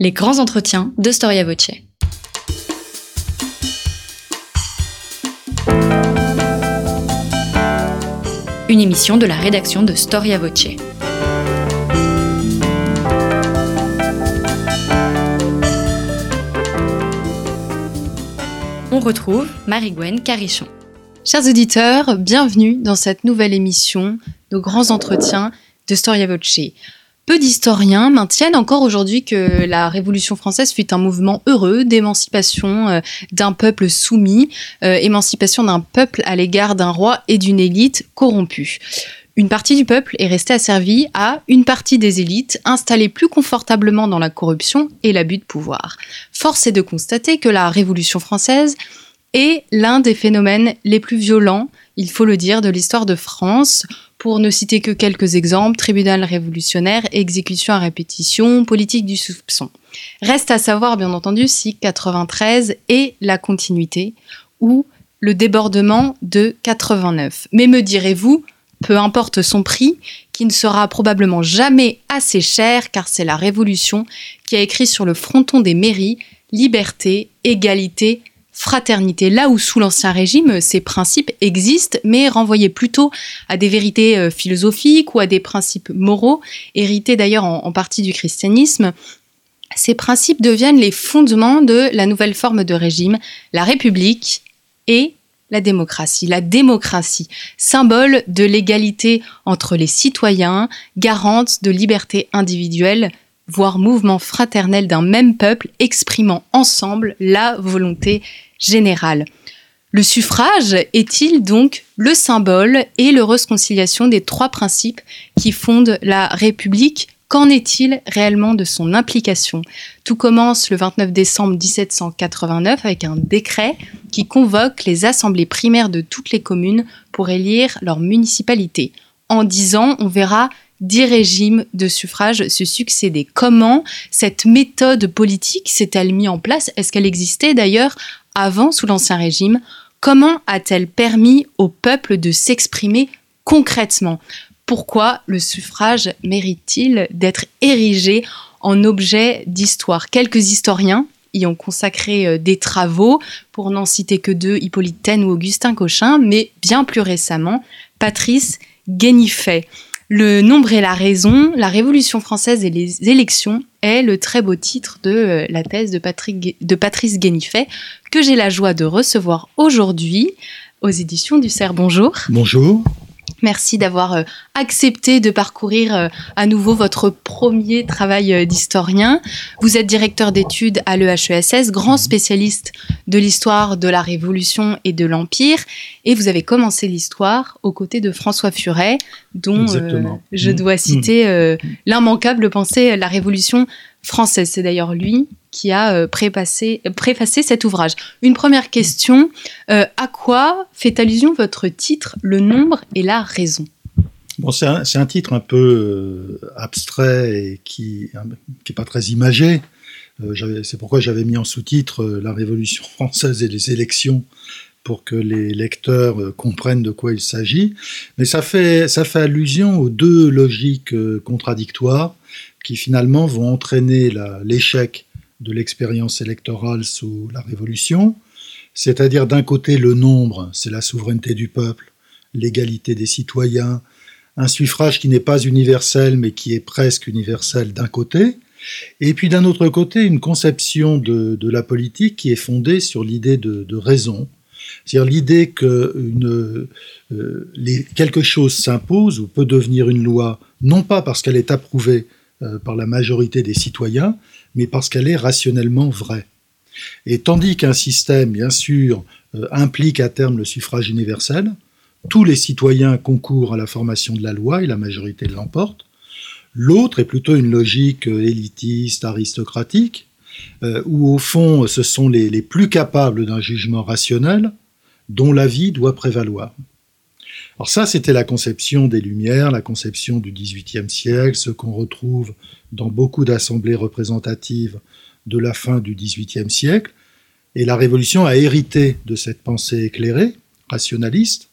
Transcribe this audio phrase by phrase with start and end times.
[0.00, 1.70] Les grands entretiens de Storia Voce.
[8.68, 10.66] Une émission de la rédaction de Storia Voce.
[18.90, 20.66] On retrouve Marie-Gwen Carichon.
[21.24, 24.18] Chers auditeurs, bienvenue dans cette nouvelle émission
[24.50, 25.52] de grands entretiens
[25.86, 26.58] de Storia Voce.
[27.26, 33.00] Peu d'historiens maintiennent encore aujourd'hui que la Révolution française fut un mouvement heureux d'émancipation euh,
[33.32, 34.50] d'un peuple soumis,
[34.82, 38.78] euh, émancipation d'un peuple à l'égard d'un roi et d'une élite corrompue.
[39.36, 44.06] Une partie du peuple est restée asservie à une partie des élites installées plus confortablement
[44.06, 45.96] dans la corruption et l'abus de pouvoir.
[46.30, 48.76] Force est de constater que la Révolution française
[49.32, 53.86] est l'un des phénomènes les plus violents, il faut le dire, de l'histoire de France,
[54.18, 59.70] pour ne citer que quelques exemples, tribunal révolutionnaire, exécution à répétition, politique du soupçon.
[60.22, 64.14] Reste à savoir, bien entendu, si 93 est la continuité
[64.60, 64.86] ou
[65.20, 67.48] le débordement de 89.
[67.52, 68.44] Mais me direz-vous,
[68.82, 69.98] peu importe son prix,
[70.32, 74.04] qui ne sera probablement jamais assez cher car c'est la Révolution
[74.46, 76.18] qui a écrit sur le fronton des mairies
[76.54, 78.22] liberté, égalité,
[78.54, 83.10] fraternité, là où sous l'Ancien Régime, ces principes existent, mais renvoyaient plutôt
[83.48, 86.40] à des vérités euh, philosophiques ou à des principes moraux,
[86.76, 88.92] hérités d'ailleurs en, partie du christianisme.
[89.74, 93.18] Ces principes deviennent les fondements de la nouvelle forme de régime,
[93.52, 94.42] la République
[94.86, 95.14] et
[95.50, 96.28] la démocratie.
[96.28, 103.10] La démocratie, symbole de l'égalité entre les citoyens, garante de liberté individuelle,
[103.46, 108.22] voire mouvement fraternel d'un même peuple exprimant ensemble la volonté
[108.58, 109.24] générale.
[109.92, 115.00] Le suffrage est-il donc le symbole et l'heureuse conciliation des trois principes
[115.40, 117.08] qui fondent la République?
[117.28, 119.62] Qu'en est-il réellement de son implication?
[120.04, 123.76] Tout commence le 29 décembre 1789 avec un décret
[124.10, 128.92] qui convoque les assemblées primaires de toutes les communes pour élire leur municipalité.
[129.28, 130.50] En dix ans, on verra
[130.80, 133.26] dix régimes de suffrage se succéder.
[133.32, 136.70] Comment cette méthode politique s'est-elle mise en place?
[136.76, 137.96] Est-ce qu'elle existait d'ailleurs
[138.34, 139.60] avant sous l'Ancien Régime?
[140.00, 143.08] Comment a-t-elle permis au peuple de s'exprimer
[143.44, 144.20] concrètement?
[144.66, 148.24] Pourquoi le suffrage mérite-t-il d'être érigé
[148.60, 150.10] en objet d'histoire?
[150.10, 153.20] Quelques historiens y ont consacré euh, des travaux,
[153.52, 157.62] pour n'en citer que deux, Hippolyte Taine ou Augustin Cochin, mais bien plus récemment,
[157.98, 158.58] Patrice
[158.88, 159.66] Guénifet.
[160.16, 164.54] Le nombre et la raison, la Révolution française et les élections est le très beau
[164.54, 165.98] titre de euh, la thèse de,
[166.76, 167.66] Patrice Guénifet
[168.12, 170.30] que j'ai la joie de recevoir aujourd'hui
[170.82, 171.74] aux éditions du Cerf.
[171.74, 172.12] Bonjour.
[172.28, 172.84] Bonjour.
[173.44, 174.22] Merci d'avoir euh,
[174.54, 179.20] accepté de parcourir euh, à nouveau votre premier travail euh, d'historien.
[179.60, 182.72] Vous êtes directeur d'études à l'EHESS, grand spécialiste
[183.06, 185.58] de l'histoire de la Révolution et de l'Empire,
[186.06, 188.96] et vous avez commencé l'histoire aux côtés de François Furet,
[189.34, 189.66] dont
[190.32, 190.54] je mm.
[190.54, 191.58] dois citer mm.
[191.84, 193.66] l'immanquable pensée La Révolution
[194.04, 194.50] française.
[194.50, 196.80] C'est d'ailleurs lui qui a euh, préfacé,
[197.42, 197.92] cet ouvrage.
[198.22, 199.30] Une première question,
[199.70, 203.64] euh, à quoi fait allusion votre titre Le nombre et la raison?
[204.38, 209.62] Bon, c'est un, titre un peu euh, abstrait et qui n'est pas très imagé.
[210.64, 214.24] c'est pourquoi j'avais mis en sous-titre La Révolution française et les élections
[214.82, 217.74] pour que les lecteurs comprennent de quoi il s'agit.
[218.18, 222.16] Mais ça fait, ça fait allusion aux deux logiques contradictoires
[222.64, 224.10] qui finalement vont entraîner
[224.42, 225.04] l'échec
[225.40, 228.16] de l'expérience électorale sous la Révolution,
[228.72, 231.92] c'est-à-dire d'un côté le nombre, c'est la souveraineté du peuple,
[232.32, 233.82] l'égalité des citoyens,
[234.36, 238.38] un suffrage qui n'est pas universel mais qui est presque universel d'un côté,
[239.00, 243.36] et puis d'un autre côté une conception de, la politique qui est fondée sur l'idée
[243.36, 244.26] de, raison,
[244.86, 245.94] c'est-à-dire l'idée que
[247.12, 247.52] euh,
[247.94, 252.06] quelque chose s'impose ou peut devenir une loi, non pas parce qu'elle est approuvée
[252.64, 254.16] par la majorité des citoyens,
[254.54, 256.26] mais parce qu'elle est rationnellement vraie.
[257.06, 259.04] Et tandis qu'un système, bien sûr,
[259.34, 261.52] euh, implique à terme le suffrage universel,
[262.08, 265.86] tous les citoyens concourent à la formation de la loi et la majorité l'emporte.
[266.54, 270.08] L'autre est plutôt une logique euh, élitiste, aristocratique,
[270.84, 274.50] où au fond ce sont les plus capables d'un jugement rationnel
[275.08, 276.52] dont l'avis doit prévaloir.
[277.56, 282.34] Alors ça, c'était la conception des Lumières, la conception du XVIIIe siècle, ce qu'on retrouve
[282.72, 284.80] dans beaucoup d'assemblées représentatives
[285.26, 286.92] de la fin du XVIIIe siècle.
[287.54, 290.34] Et la Révolution a hérité de cette pensée éclairée,
[290.68, 291.48] rationaliste,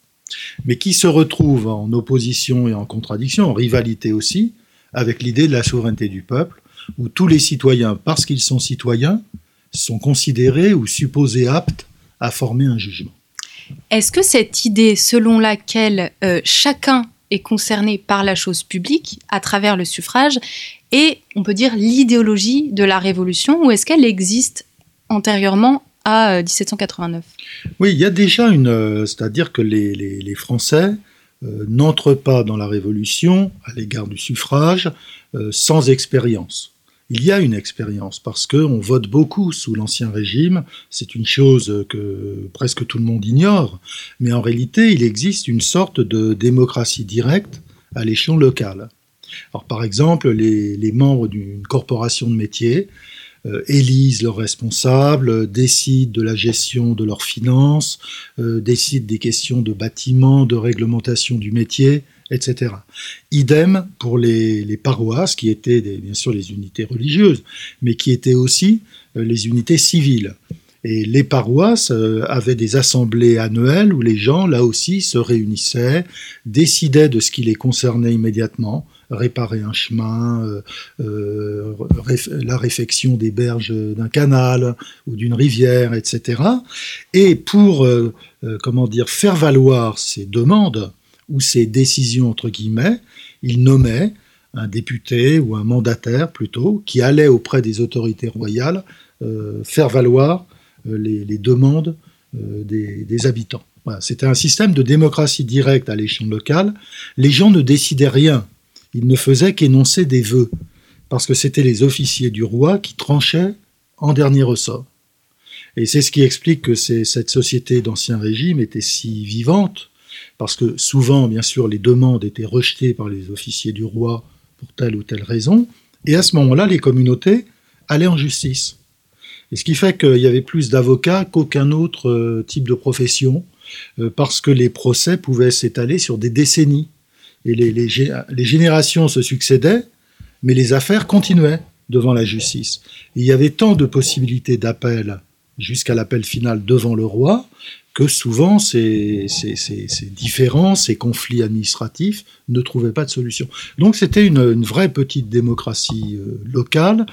[0.65, 4.53] mais qui se retrouve en opposition et en contradiction, en rivalité aussi,
[4.93, 6.61] avec l'idée de la souveraineté du peuple,
[6.97, 9.21] où tous les citoyens, parce qu'ils sont citoyens,
[9.71, 11.85] sont considérés ou supposés aptes
[12.19, 13.13] à former un jugement.
[13.89, 19.39] Est-ce que cette idée selon laquelle euh, chacun est concerné par la chose publique à
[19.39, 20.39] travers le suffrage
[20.91, 24.65] est, on peut dire, l'idéologie de la Révolution ou est-ce qu'elle existe
[25.09, 28.67] antérieurement à 1789 euh, Oui, il y a déjà une...
[28.67, 30.91] Euh, c'est-à-dire que les, Français
[31.41, 34.91] n'entrent pas dans la Révolution à l'égard du suffrage
[35.49, 36.70] sans expérience
[37.13, 40.63] il y a une expérience parce qu'on vote beaucoup sous l'Ancien Régime.
[40.89, 43.81] C'est une chose que presque tout le monde ignore.
[44.21, 47.61] Mais en réalité, il existe une sorte de démocratie directe
[47.95, 48.87] à l'échelon local.
[49.67, 52.87] Par exemple, les, membres d'une corporation de métier
[53.67, 57.99] élisent leurs responsables, décident de la gestion de leurs finances,
[58.39, 62.73] euh, décident des questions de bâtiment, de réglementation du métier, etc.
[63.31, 67.43] Idem pour les, paroisses, qui étaient bien sûr les unités religieuses,
[67.81, 68.81] mais qui étaient aussi
[69.17, 70.35] euh, les unités civiles.
[70.83, 76.05] Et les paroisses euh, avaient des assemblées annuelles où les gens, là aussi, se réunissaient,
[76.45, 80.61] décidaient de ce qui les concernait immédiatement, réparer un chemin,
[80.99, 81.73] euh,
[82.29, 84.75] la réfection des berges d'un canal
[85.07, 86.41] ou d'une rivière, etc.
[87.13, 87.87] Et pour,
[88.63, 90.91] comment dire, faire valoir ces demandes,
[91.31, 92.99] ou ses décisions, entre guillemets,
[93.41, 94.13] il nommait
[94.53, 98.83] un député ou un mandataire plutôt, qui allait auprès des autorités royales
[99.21, 100.45] euh, faire valoir
[100.89, 101.95] euh, les, demandes
[102.35, 103.63] euh, des, habitants.
[103.99, 106.73] C'était un système de démocratie directe à l'échelon local.
[107.17, 108.45] Les gens ne décidaient rien,
[108.93, 110.49] ils ne faisaient qu'énoncer des vœux,
[111.09, 113.53] parce que c'était les officiers du roi qui tranchaient
[113.97, 114.85] en dernier ressort.
[115.77, 119.89] Et c'est ce qui explique que cette société d'Ancien Régime était si vivante,
[120.37, 124.23] parce que souvent, bien sûr, les demandes étaient rejetées par les officiers du roi
[124.57, 125.67] pour telle ou telle raison,
[126.05, 127.45] et à ce moment-là, les communautés
[127.87, 128.77] allaient en justice.
[129.51, 133.45] Et ce qui fait qu'il y avait plus d'avocats qu'aucun autre euh, type de profession,
[133.99, 136.87] euh, parce que les procès pouvaient s'étaler sur des décennies.
[137.45, 139.83] Et les, les, générations se succédaient,
[140.43, 141.59] mais les affaires continuaient
[141.89, 142.81] devant la justice.
[143.15, 145.19] il y avait tant de possibilités d'appel
[145.57, 147.47] jusqu'à l'appel final devant le roi,
[147.93, 149.27] que souvent ces,
[150.15, 153.47] différences, ces conflits administratifs ne trouvaient pas de solution.
[153.77, 157.05] Donc c'était une, vraie petite démocratie euh, locale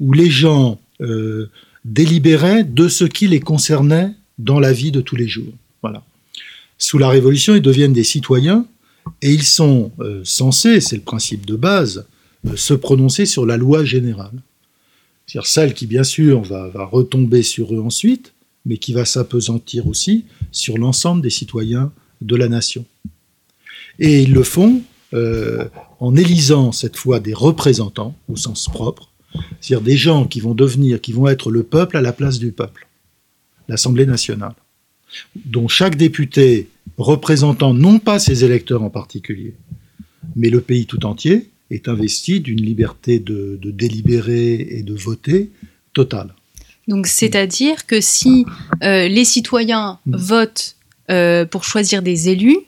[0.00, 1.50] où les gens euh,
[1.84, 5.52] délibéraient de ce qui les concernait dans la vie de tous les jours.
[5.82, 6.02] Voilà.
[6.78, 8.66] Sous la Révolution, ils deviennent des citoyens
[9.22, 12.06] et ils sont euh, censés, c'est le principe de base,
[12.56, 14.42] se prononcer sur la loi générale.
[15.26, 18.34] C'est-à-dire celle qui, bien sûr, va retomber sur eux ensuite,
[18.66, 22.84] mais qui va s'apesantir aussi sur l'ensemble des citoyens de la nation.
[23.98, 25.68] Et ils le font euh,
[26.00, 29.10] en élisant cette fois des représentants au sens propre,
[29.60, 32.52] c'est-à-dire des gens qui vont devenir, qui vont être le peuple à la place du
[32.52, 32.88] peuple,
[33.68, 34.54] l'Assemblée nationale,
[35.36, 36.68] dont chaque député
[36.98, 39.54] représentant non pas ses électeurs en particulier,
[40.36, 45.50] mais le pays tout entier, est investi d'une liberté de délibérer et de voter
[45.92, 46.34] totale.
[46.88, 48.44] Donc, c'est-à-dire que si
[48.82, 50.16] euh, les citoyens mm.
[50.16, 50.76] votent
[51.10, 52.58] euh, pour choisir des élus,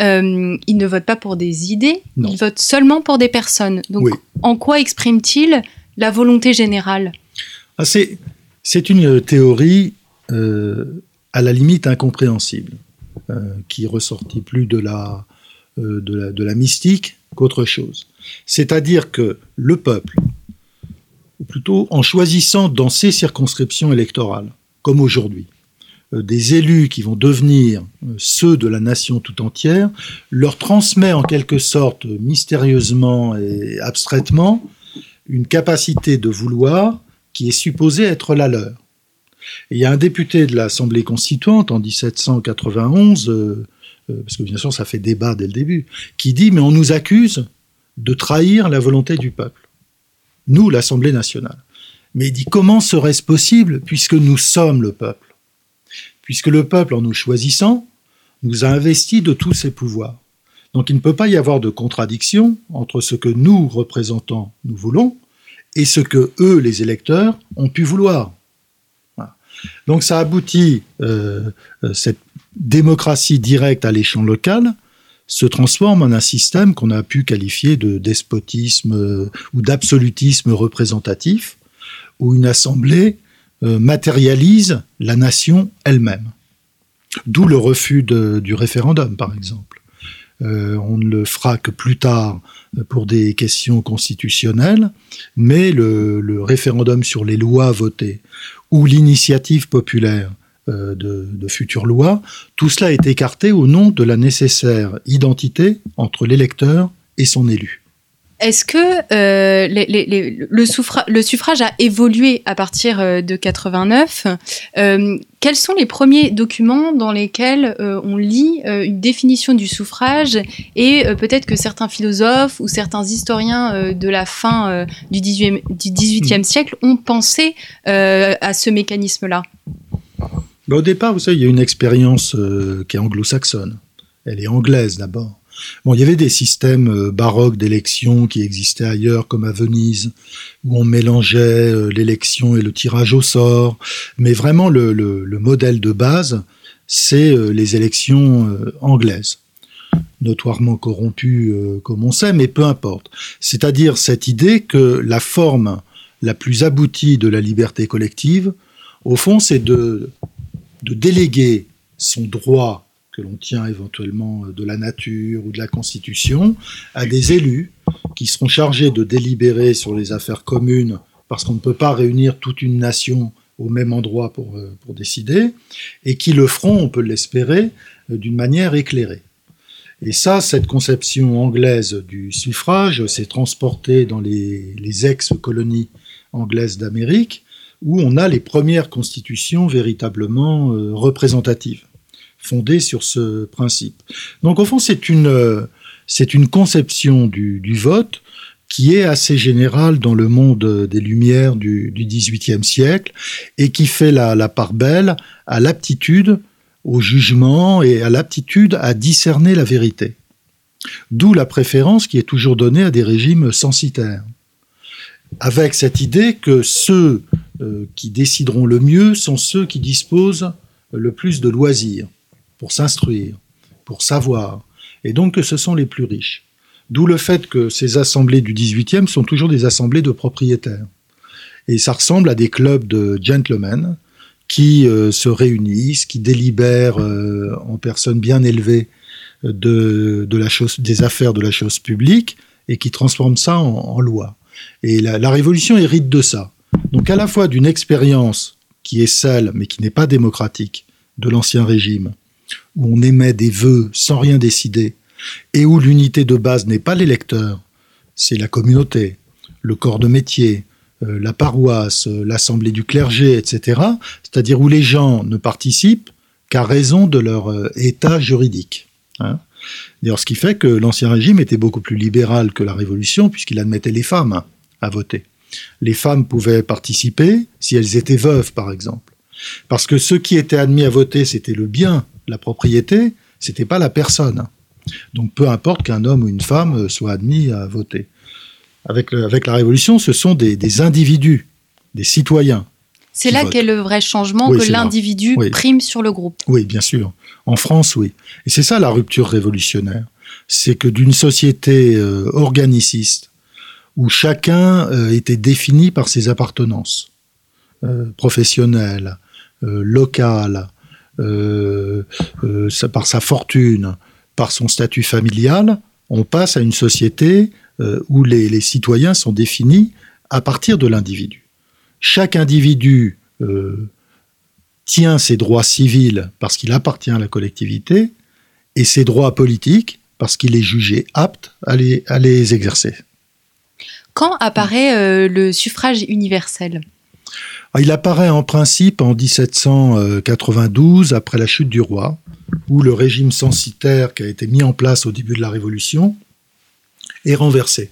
[0.00, 3.82] euh, ils ne votent pas pour des idées, ils votent seulement pour des personnes.
[3.90, 4.08] Donc,
[4.42, 5.62] en quoi exprime-t-il
[5.96, 7.12] la volonté générale?
[7.76, 9.92] Ah, C'est une théorie
[11.32, 12.72] à la limite incompréhensible,
[13.68, 15.24] qui ressortit plus de la,
[15.76, 18.08] de la, de la mystique qu'autre chose.
[18.46, 20.16] C'est-à-dire que le peuple,
[21.38, 25.46] ou plutôt en choisissant dans ces circonscriptions électorales, comme aujourd'hui,
[26.12, 29.90] euh, des élus qui vont devenir euh, ceux de la nation tout entière,
[30.30, 34.64] leur transmet en quelque sorte mystérieusement et abstraitement
[35.28, 37.00] une capacité de vouloir
[37.32, 38.79] qui est supposée être la leur.
[39.70, 43.66] Il y a un député de l'Assemblée constituante en 1791, euh,
[44.08, 46.92] parce que bien sûr ça fait débat dès le début, qui dit mais on nous
[46.92, 47.46] accuse
[47.96, 49.60] de trahir la volonté du peuple
[50.50, 51.58] nous, l'Assemblée nationale.
[52.14, 55.34] Mais il dit comment serait-ce possible puisque nous sommes le peuple?
[56.22, 57.86] Puisque le peuple, en nous choisissant,
[58.42, 60.18] nous a investi de tous ses pouvoirs.
[60.74, 64.76] Donc il ne peut pas y avoir de contradiction entre ce que nous, représentants, nous
[64.76, 65.16] voulons
[65.76, 68.32] et ce que eux, les électeurs, ont pu vouloir.
[69.86, 71.50] Donc ça aboutit, euh,
[71.84, 72.18] euh, cette
[72.56, 74.74] démocratie directe à l'échelon local,
[75.26, 81.56] se transforme en un système qu'on a pu qualifier de despotisme euh, ou d'absolutisme représentatif,
[82.18, 83.18] où une assemblée
[83.62, 86.30] matérialise la nation elle-même.
[87.26, 89.79] D'où le refus du référendum, par exemple.
[90.40, 92.40] On ne le fera que plus tard
[92.88, 94.90] pour des questions constitutionnelles,
[95.36, 98.20] mais le référendum sur les lois votées
[98.70, 100.30] ou l'initiative populaire
[100.68, 102.22] euh, de, futures lois,
[102.54, 107.79] tout cela est écarté au nom de la nécessaire identité entre l'électeur et son élu.
[108.40, 108.78] Est-ce que
[109.12, 114.26] euh, le, suffrage a évolué à partir euh, de 89
[115.40, 120.38] Quels sont les premiers documents dans lesquels on lit une définition du suffrage
[120.76, 126.42] et peut-être que certains philosophes ou certains historiens de la fin du, 18, du 18e
[126.42, 127.54] siècle ont pensé
[127.86, 129.42] à ce mécanisme-là?
[130.70, 133.78] Bah, au départ, vous savez, il y a une expérience euh, qui est anglo-saxonne.
[134.24, 135.39] Elle est anglaise d'abord.
[135.84, 140.12] Bon, il y avait des systèmes euh, baroques d'élection qui existaient ailleurs, comme à Venise,
[140.64, 143.78] où on mélangeait euh, l'élection et le tirage au sort.
[144.18, 146.42] Mais vraiment, le, modèle de base,
[146.86, 149.38] c'est les élections anglaises
[150.20, 153.10] notoirement corrompues, comme on sait, mais peu importe.
[153.40, 155.80] C'est-à-dire cette idée que la forme
[156.20, 158.52] la plus aboutie de la liberté collective,
[159.04, 160.10] au fond, c'est de
[160.82, 162.89] déléguer son droit
[163.20, 166.56] que l'on tient éventuellement de la nature ou de la Constitution
[166.94, 167.70] à des élus
[168.16, 170.98] qui seront chargés de délibérer sur les affaires communes
[171.28, 174.94] parce qu'on ne peut pas réunir toute une nation au même endroit pour, euh, pour
[174.94, 175.50] décider,
[176.04, 177.68] et qui le feront, on peut l'espérer,
[178.10, 179.22] euh, d'une manière éclairée.
[180.00, 185.90] Et ça, cette conception anglaise du suffrage s'est transportée dans les, les ex-colonies
[186.32, 187.44] anglaises d'Amérique,
[187.82, 191.84] où on a les premières constitutions véritablement euh, représentatives,
[192.40, 194.02] fondées sur ce principe.
[194.42, 195.66] Donc au fond, c'est une,
[196.32, 198.22] une conception du, vote
[198.68, 203.12] qui est assez générale dans le monde des Lumières du, XVIIIe siècle
[203.58, 205.16] et qui fait la, la part belle
[205.46, 206.38] à l'aptitude
[206.84, 210.14] au jugement et à l'aptitude à discerner la vérité.
[211.10, 214.22] D'où la préférence qui est toujours donnée à des régimes censitaires
[215.38, 217.22] avec cette idée que ceux
[217.60, 220.52] euh, qui décideront le mieux sont ceux qui disposent
[220.92, 222.08] le plus de loisirs
[222.60, 223.36] pour s'instruire,
[223.86, 224.60] pour savoir,
[225.02, 226.44] et donc que ce sont les plus riches.
[226.90, 230.84] D'où le fait que ces assemblées du 18e sont toujours des assemblées de propriétaires.
[231.68, 233.96] Et ça ressemble à des clubs de gentlemen
[234.46, 238.88] qui euh, se réunissent, qui délibèrent euh, en personnes bien élevées
[239.42, 240.48] la
[240.78, 242.36] des affaires de la chose publique
[242.68, 244.36] et qui transforment ça en loi.
[244.82, 246.52] Et la, Révolution hérite de ça.
[246.92, 250.84] Donc à la fois d'une expérience qui est celle, mais qui n'est pas démocratique,
[251.16, 252.12] de l'Ancien Régime,
[252.76, 254.94] où on émet des vœux sans rien décider,
[255.52, 257.60] et où l'unité de base n'est pas l'électeur,
[258.14, 259.16] c'est la communauté,
[259.62, 260.64] le corps de métier,
[261.02, 263.80] euh, la paroisse, euh, l'assemblée du clergé, etc.,
[264.22, 266.10] c'est-à-dire où les gens ne participent
[266.50, 268.88] qu'à raison de leur euh, état juridique.
[269.18, 269.38] Hein.
[270.02, 273.58] D'ailleurs, ce qui fait que l'Ancien Régime était beaucoup plus libéral que la Révolution, puisqu'il
[273.58, 274.42] admettait les femmes
[274.80, 275.24] à voter.
[275.80, 279.14] Les femmes pouvaient participer si elles étaient veuves, par exemple.
[279.68, 283.78] Parce que ce qui était admis à voter, c'était le bien, la propriété, c'était pas
[283.78, 284.44] la personne.
[285.14, 288.08] Donc peu importe qu'un homme ou une femme soit admis à voter.
[288.88, 291.46] Avec, la Révolution, ce sont des individus,
[291.94, 292.64] des citoyens,
[293.12, 296.40] c'est là qu'est le vrai changement, que l'individu prime sur le groupe.
[296.46, 297.12] Oui, bien sûr.
[297.46, 298.12] En France, oui.
[298.46, 300.06] Et c'est ça la rupture révolutionnaire.
[300.46, 303.30] C'est que d'une société euh, organiciste,
[303.96, 307.10] où chacun euh, était défini par ses appartenances
[307.84, 309.18] euh, professionnelles,
[309.62, 310.68] locales,
[312.92, 313.96] par sa fortune,
[314.36, 317.50] par son statut familial, on passe à une société
[318.08, 319.92] où les citoyens sont définis
[320.30, 321.40] à partir de l'individu
[322.00, 323.88] chaque individu euh,
[324.86, 328.10] tient ses droits civils parce qu'il appartient à la collectivité
[328.74, 332.94] et ses droits politiques parce qu'il est jugé apte à les, exercer.
[334.12, 336.80] Quand apparaît euh, le suffrage universel?
[337.78, 342.18] Il apparaît en principe en 1792, après la chute du roi,
[342.68, 346.16] où le régime censitaire qui a été mis en place au début de la Révolution
[347.24, 347.90] est renversé.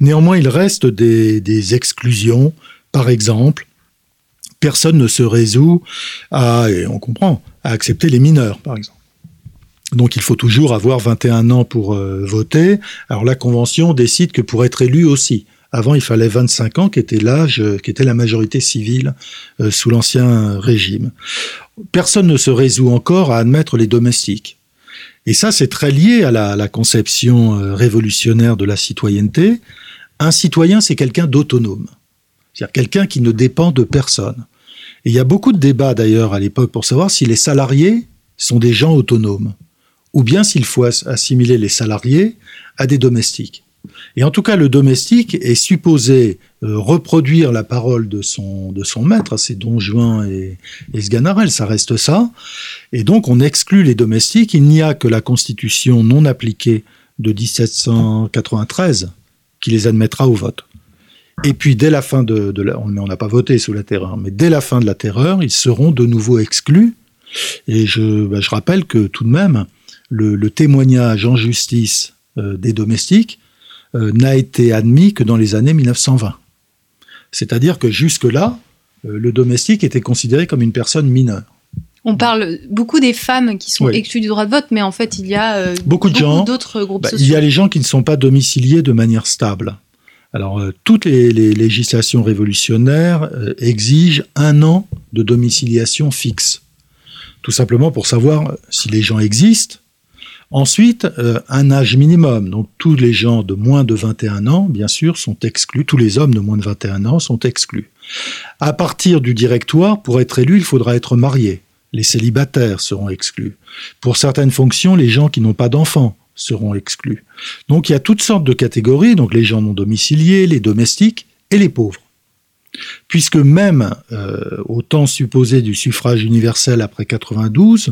[0.00, 2.52] Néanmoins, il reste des, des exclusions
[2.92, 3.66] par exemple,
[4.58, 5.82] personne ne se résout
[6.30, 8.98] à, et on comprend, à accepter les mineurs, par exemple.
[9.92, 12.78] Donc il faut toujours avoir 21 ans pour euh, voter.
[13.08, 15.46] Alors la Convention décide que pour être élu aussi.
[15.72, 19.14] Avant, il fallait 25 ans, qui était l'âge, euh, qui était la majorité civile
[19.60, 21.12] euh, sous l'ancien régime.
[21.92, 24.58] Personne ne se résout encore à admettre les domestiques.
[25.26, 29.60] Et ça, c'est très lié à la conception révolutionnaire de la citoyenneté.
[30.18, 31.86] Un citoyen, c'est quelqu'un d'autonome.
[32.52, 34.46] C'est-à-dire quelqu'un qui ne dépend de personne.
[35.04, 38.06] Et il y a beaucoup de débats d'ailleurs à l'époque pour savoir si les salariés
[38.36, 39.54] sont des gens autonomes
[40.12, 42.36] ou bien s'il faut assimiler les salariés
[42.76, 43.64] à des domestiques.
[44.16, 48.84] Et en tout cas, le domestique est supposé euh, reproduire la parole de son, de
[48.84, 50.58] son maître, c'est Don Juan et,
[50.92, 52.30] et ça reste ça.
[52.92, 54.54] Et donc, on exclut les domestiques.
[54.54, 56.84] Il n'y a que la constitution non appliquée
[57.18, 59.10] de 1793
[59.60, 60.64] qui les admettra au vote.
[61.44, 63.82] Et puis, dès la fin de, de la, mais on n'a pas voté sous la
[63.82, 66.94] terreur, mais dès la fin de la terreur, ils seront de nouveau exclus.
[67.68, 69.66] Et je, bah, je rappelle que tout de même,
[70.10, 73.39] le, témoignage en justice euh, des domestiques
[73.94, 76.34] n'a été admis que dans les années 1920.
[77.32, 78.58] C'est-à-dire que jusque-là,
[79.06, 81.42] euh, le domestique était considéré comme une personne mineure.
[82.04, 83.96] On parle beaucoup des femmes qui sont Oui.
[83.96, 86.44] exclues du droit de vote, mais en fait, il y a euh, Beaucoup de gens.
[86.44, 89.26] d'autres groupes Bah, il y a les gens qui ne sont pas domiciliés de manière
[89.26, 89.76] stable.
[90.32, 96.62] Alors, euh, toutes les, les législations révolutionnaires euh, exigent un an de domiciliation fixe.
[97.42, 99.76] Tout simplement pour savoir si les gens existent.
[100.52, 102.50] Ensuite, euh, un âge minimum.
[102.50, 105.84] Donc, tous les gens de moins de 21 ans, bien sûr, sont exclus.
[105.84, 107.90] Tous les hommes de moins de 21 ans sont exclus.
[108.58, 111.62] À partir du directoire, pour être élu, il faudra être marié.
[111.92, 113.56] Les célibataires seront exclus.
[114.00, 117.24] Pour certaines fonctions, les gens qui n'ont pas d'enfants seront exclus.
[117.68, 121.26] Donc il y a toutes sortes de catégories, donc les gens non domiciliés, les domestiques
[121.50, 122.00] et les pauvres.
[123.08, 127.90] Puisque même euh, au temps supposé du suffrage universel après 92,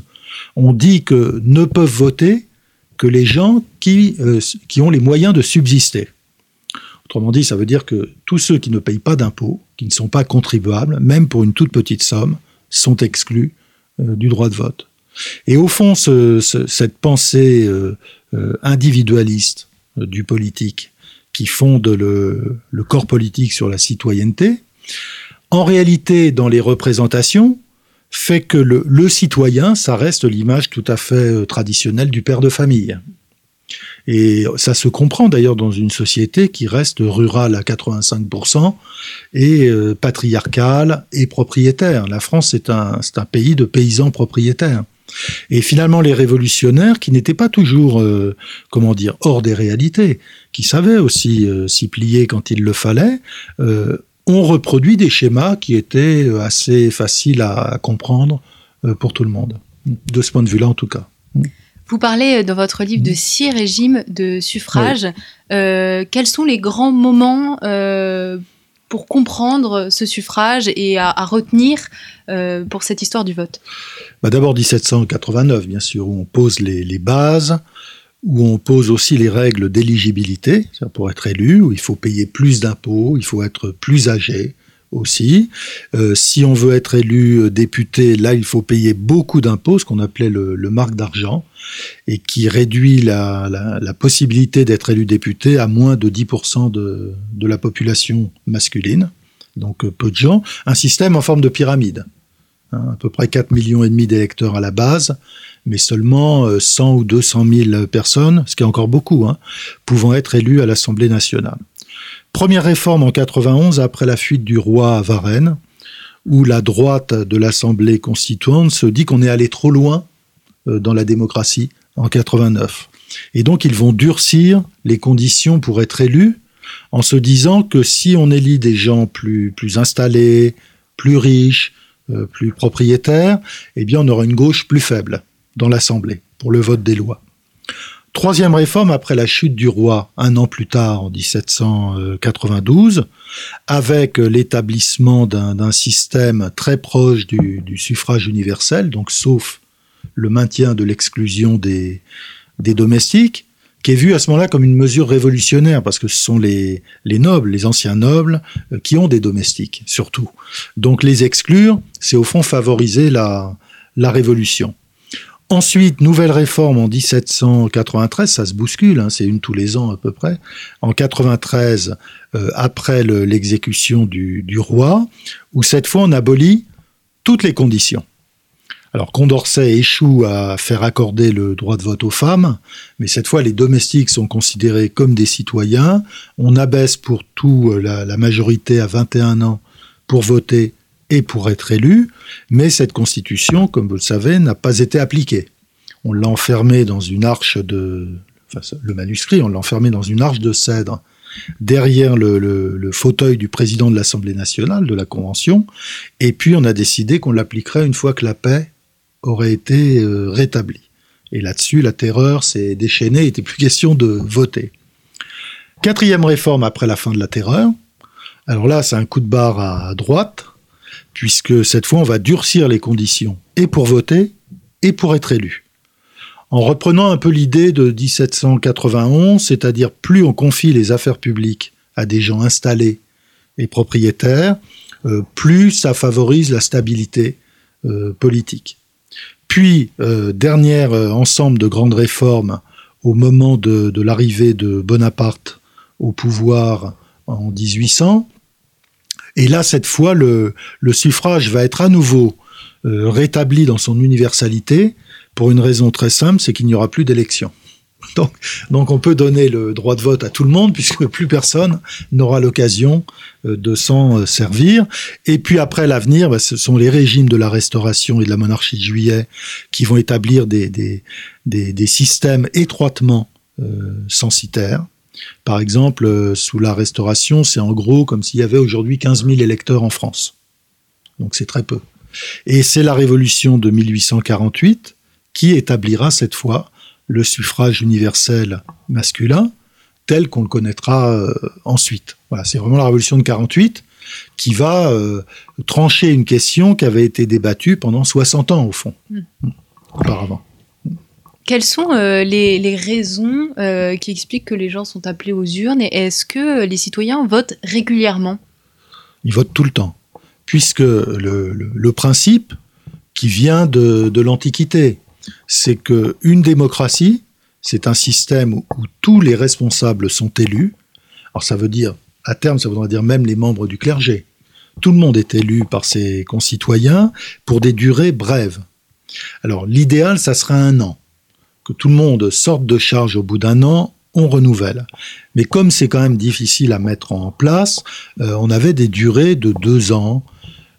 [0.56, 2.47] on dit que ne peuvent voter
[2.98, 6.08] que les gens qui, euh, qui ont les moyens de subsister.
[7.06, 9.90] Autrement dit, ça veut dire que tous ceux qui ne payent pas d'impôts, qui ne
[9.90, 12.36] sont pas contribuables, même pour une toute petite somme,
[12.70, 13.54] sont exclus
[14.00, 14.88] euh, du droit de vote.
[15.46, 17.96] Et au fond, ce- ce- cette pensée euh,
[18.62, 20.92] individualiste du politique
[21.32, 24.62] qui fonde le, le corps politique sur la citoyenneté,
[25.50, 27.58] en réalité, dans les représentations,
[28.10, 32.40] fait que le, le citoyen, ça reste l'image tout à fait euh, traditionnelle du père
[32.40, 32.98] de famille.
[34.06, 38.74] Et ça se comprend d'ailleurs dans une société qui reste rurale à 85%
[39.34, 42.06] et euh, patriarcale et propriétaire.
[42.06, 44.84] La France, c'est un, un pays de paysans propriétaires.
[45.50, 48.36] Et finalement, les révolutionnaires, qui n'étaient pas toujours, euh,
[48.70, 50.20] comment dire, hors des réalités,
[50.52, 53.20] qui savaient aussi euh, s'y plier quand il le fallait,
[54.28, 58.40] ont reproduit des schémas qui étaient euh, assez faciles à, comprendre
[58.84, 59.58] euh, pour tout le monde.
[59.86, 61.08] De ce point de vue-là, en tout cas.
[61.88, 65.06] Vous parlez euh, dans votre livre de six régimes de suffrage.
[65.52, 68.38] Euh, quels sont les grands moments euh,
[68.88, 71.88] pour comprendre ce suffrage et à, à retenir
[72.28, 73.60] euh, pour cette histoire du vote?
[74.22, 77.58] Bah, D'abord 1789, bien sûr, où on pose les, les bases,
[78.22, 82.60] où on pose aussi les règles d'éligibilité, pour être élu, où il faut payer plus
[82.60, 84.54] d'impôts, il faut être plus âgé
[84.90, 85.50] aussi.
[85.94, 89.84] Euh, si on veut être élu euh, député, là, il faut payer beaucoup d'impôts, ce
[89.84, 91.44] qu'on appelait le, marque d'argent,
[92.06, 97.58] et qui réduit la, possibilité d'être élu député à moins de 10% de, de la
[97.58, 99.10] population masculine,
[99.56, 100.42] donc euh, peu de gens.
[100.66, 102.04] Un système en forme de pyramide.
[102.72, 105.16] Hein, à peu près 4 millions et demi d'électeurs à la base,
[105.66, 109.38] mais seulement euh, 100 ou 200 000 personnes, ce qui est encore beaucoup, hein,
[109.86, 111.58] pouvant être élues à l'Assemblée nationale.
[112.32, 115.56] Première réforme en 91 après la fuite du roi à Varennes,
[116.26, 120.04] où la droite de l'Assemblée constituante se dit qu'on est allé trop loin
[120.68, 122.88] euh, dans la démocratie en 89.
[123.34, 126.38] Et donc ils vont durcir les conditions pour être élus
[126.92, 130.54] en se disant que si on élit des gens plus, plus installés,
[130.96, 131.72] plus riches,
[132.10, 133.38] euh, plus propriétaires,
[133.76, 135.22] eh bien on aura une gauche plus faible
[135.58, 137.20] dans l'Assemblée pour le vote des lois.
[138.14, 143.06] Troisième réforme après la chute du roi un an plus tard en 1792,
[143.66, 149.60] avec l'établissement d'un système très proche du, suffrage universel, donc sauf
[150.14, 152.02] le maintien de l'exclusion des,
[152.58, 153.46] domestiques,
[153.84, 156.82] qui est vu à ce moment-là comme une mesure révolutionnaire, parce que ce sont les,
[157.04, 158.42] les nobles, les anciens nobles,
[158.72, 160.28] euh, qui ont des domestiques, surtout.
[160.76, 163.56] Donc les exclure, c'est au fond favoriser la
[163.96, 164.74] révolution.
[165.50, 169.96] Ensuite, nouvelle réforme en 1793, ça se bouscule, hein, c'est une tous les ans à
[169.96, 170.38] peu près.
[170.82, 171.96] En 93,
[172.34, 175.06] euh, après le- l'exécution du, roi,
[175.54, 176.66] où cette fois on abolit
[177.24, 178.04] toutes les conditions.
[178.92, 182.58] Alors Condorcet échoue à faire accorder le droit de vote aux femmes,
[182.98, 186.02] mais cette fois les domestiques sont considérés comme des citoyens.
[186.36, 189.60] On abaisse pour tout euh, la majorité à 21 ans
[190.06, 190.74] pour voter
[191.10, 192.10] et pour être élu,
[192.50, 195.48] mais cette constitution, comme vous le savez, n'a pas été appliquée.
[196.04, 198.08] On l'a enfermé dans une arche de...
[198.54, 201.02] Enfin, le manuscrit, on l'a enfermé dans une arche de cèdre
[201.60, 205.66] derrière le fauteuil du président de l'Assemblée nationale, de la Convention,
[206.20, 208.70] et puis on a décidé qu'on l'appliquerait une fois que la paix
[209.22, 210.88] aurait été euh, rétablie.
[211.32, 214.72] Et là-dessus, la terreur s'est déchaînée, il n'était plus question de voter.
[215.82, 217.70] Quatrième réforme après la fin de la terreur.
[218.46, 220.46] Alors là, c'est un coup de barre à droite,
[221.18, 224.30] puisque cette fois, on va durcir les conditions, et pour voter,
[224.82, 225.64] et pour être élu.
[226.50, 232.06] En reprenant un peu l'idée de 1791, c'est-à-dire plus on confie les affaires publiques à
[232.06, 233.00] des gens installés
[233.58, 234.58] et propriétaires,
[235.06, 237.36] euh, plus ça favorise la stabilité
[237.84, 238.76] euh, politique.
[239.48, 242.60] Puis, euh, dernier ensemble de grandes réformes
[243.02, 245.58] au moment de, l'arrivée de Bonaparte
[245.98, 246.94] au pouvoir
[247.26, 248.28] en 1800.
[249.38, 250.52] Et là, cette fois, le,
[250.92, 252.36] suffrage va être à nouveau
[252.84, 254.94] rétabli dans son universalité
[255.34, 257.50] pour une raison très simple, c'est qu'il n'y aura plus d'élection.
[258.70, 261.80] Donc, on peut donner le droit de vote à tout le monde puisque plus personne
[262.12, 263.04] n'aura l'occasion
[263.44, 264.86] euh, de s'en euh, servir.
[265.26, 268.36] Et puis après l'avenir, bah, ce sont les régimes de la Restauration et de la
[268.36, 269.28] monarchie de Juillet
[269.70, 271.02] qui vont établir des,
[271.86, 273.28] systèmes étroitement
[273.60, 274.84] euh, censitaires.
[275.44, 279.40] Par exemple, sous la Restauration, c'est en gros comme s'il y avait aujourd'hui 15 000
[279.40, 280.34] électeurs en France.
[281.18, 281.80] Donc c'est très peu.
[282.46, 284.96] Et c'est la Révolution de 1848
[285.34, 286.70] qui établira cette fois
[287.06, 289.50] le suffrage universel masculin
[290.06, 291.32] tel qu'on le connaîtra euh,
[291.64, 292.16] ensuite.
[292.30, 293.84] Voilà, c'est vraiment la révolution de 48
[294.36, 295.22] qui va euh,
[295.66, 299.20] trancher une question qui avait été débattue pendant 60 ans au fond, hmm.
[299.94, 300.42] auparavant.
[301.48, 303.54] Quelles sont euh, les, raisons
[304.02, 307.54] qui expliquent que les gens sont appelés aux urnes et est-ce que les citoyens votent
[307.64, 308.38] régulièrement?
[309.24, 309.96] Ils votent tout le temps,
[310.44, 312.52] puisque le, principe
[313.14, 314.98] qui vient de, l'Antiquité,
[315.46, 317.22] c'est que une démocratie,
[317.62, 318.66] c'est un système où,
[319.00, 320.74] tous les responsables sont élus.
[321.34, 321.94] Alors ça veut dire,
[322.26, 324.26] à terme, ça voudra dire même les membres du clergé.
[324.82, 327.10] Tout le monde est élu par ses concitoyens
[327.46, 328.58] pour des durées brèves.
[329.42, 330.98] Alors l'idéal, ça serait un an.
[331.68, 334.86] Que tout le monde sorte de charge au bout d'un an, on renouvelle.
[335.34, 337.84] Mais comme c'est quand même difficile à mettre en place,
[338.22, 340.24] euh, on avait des durées de deux ans,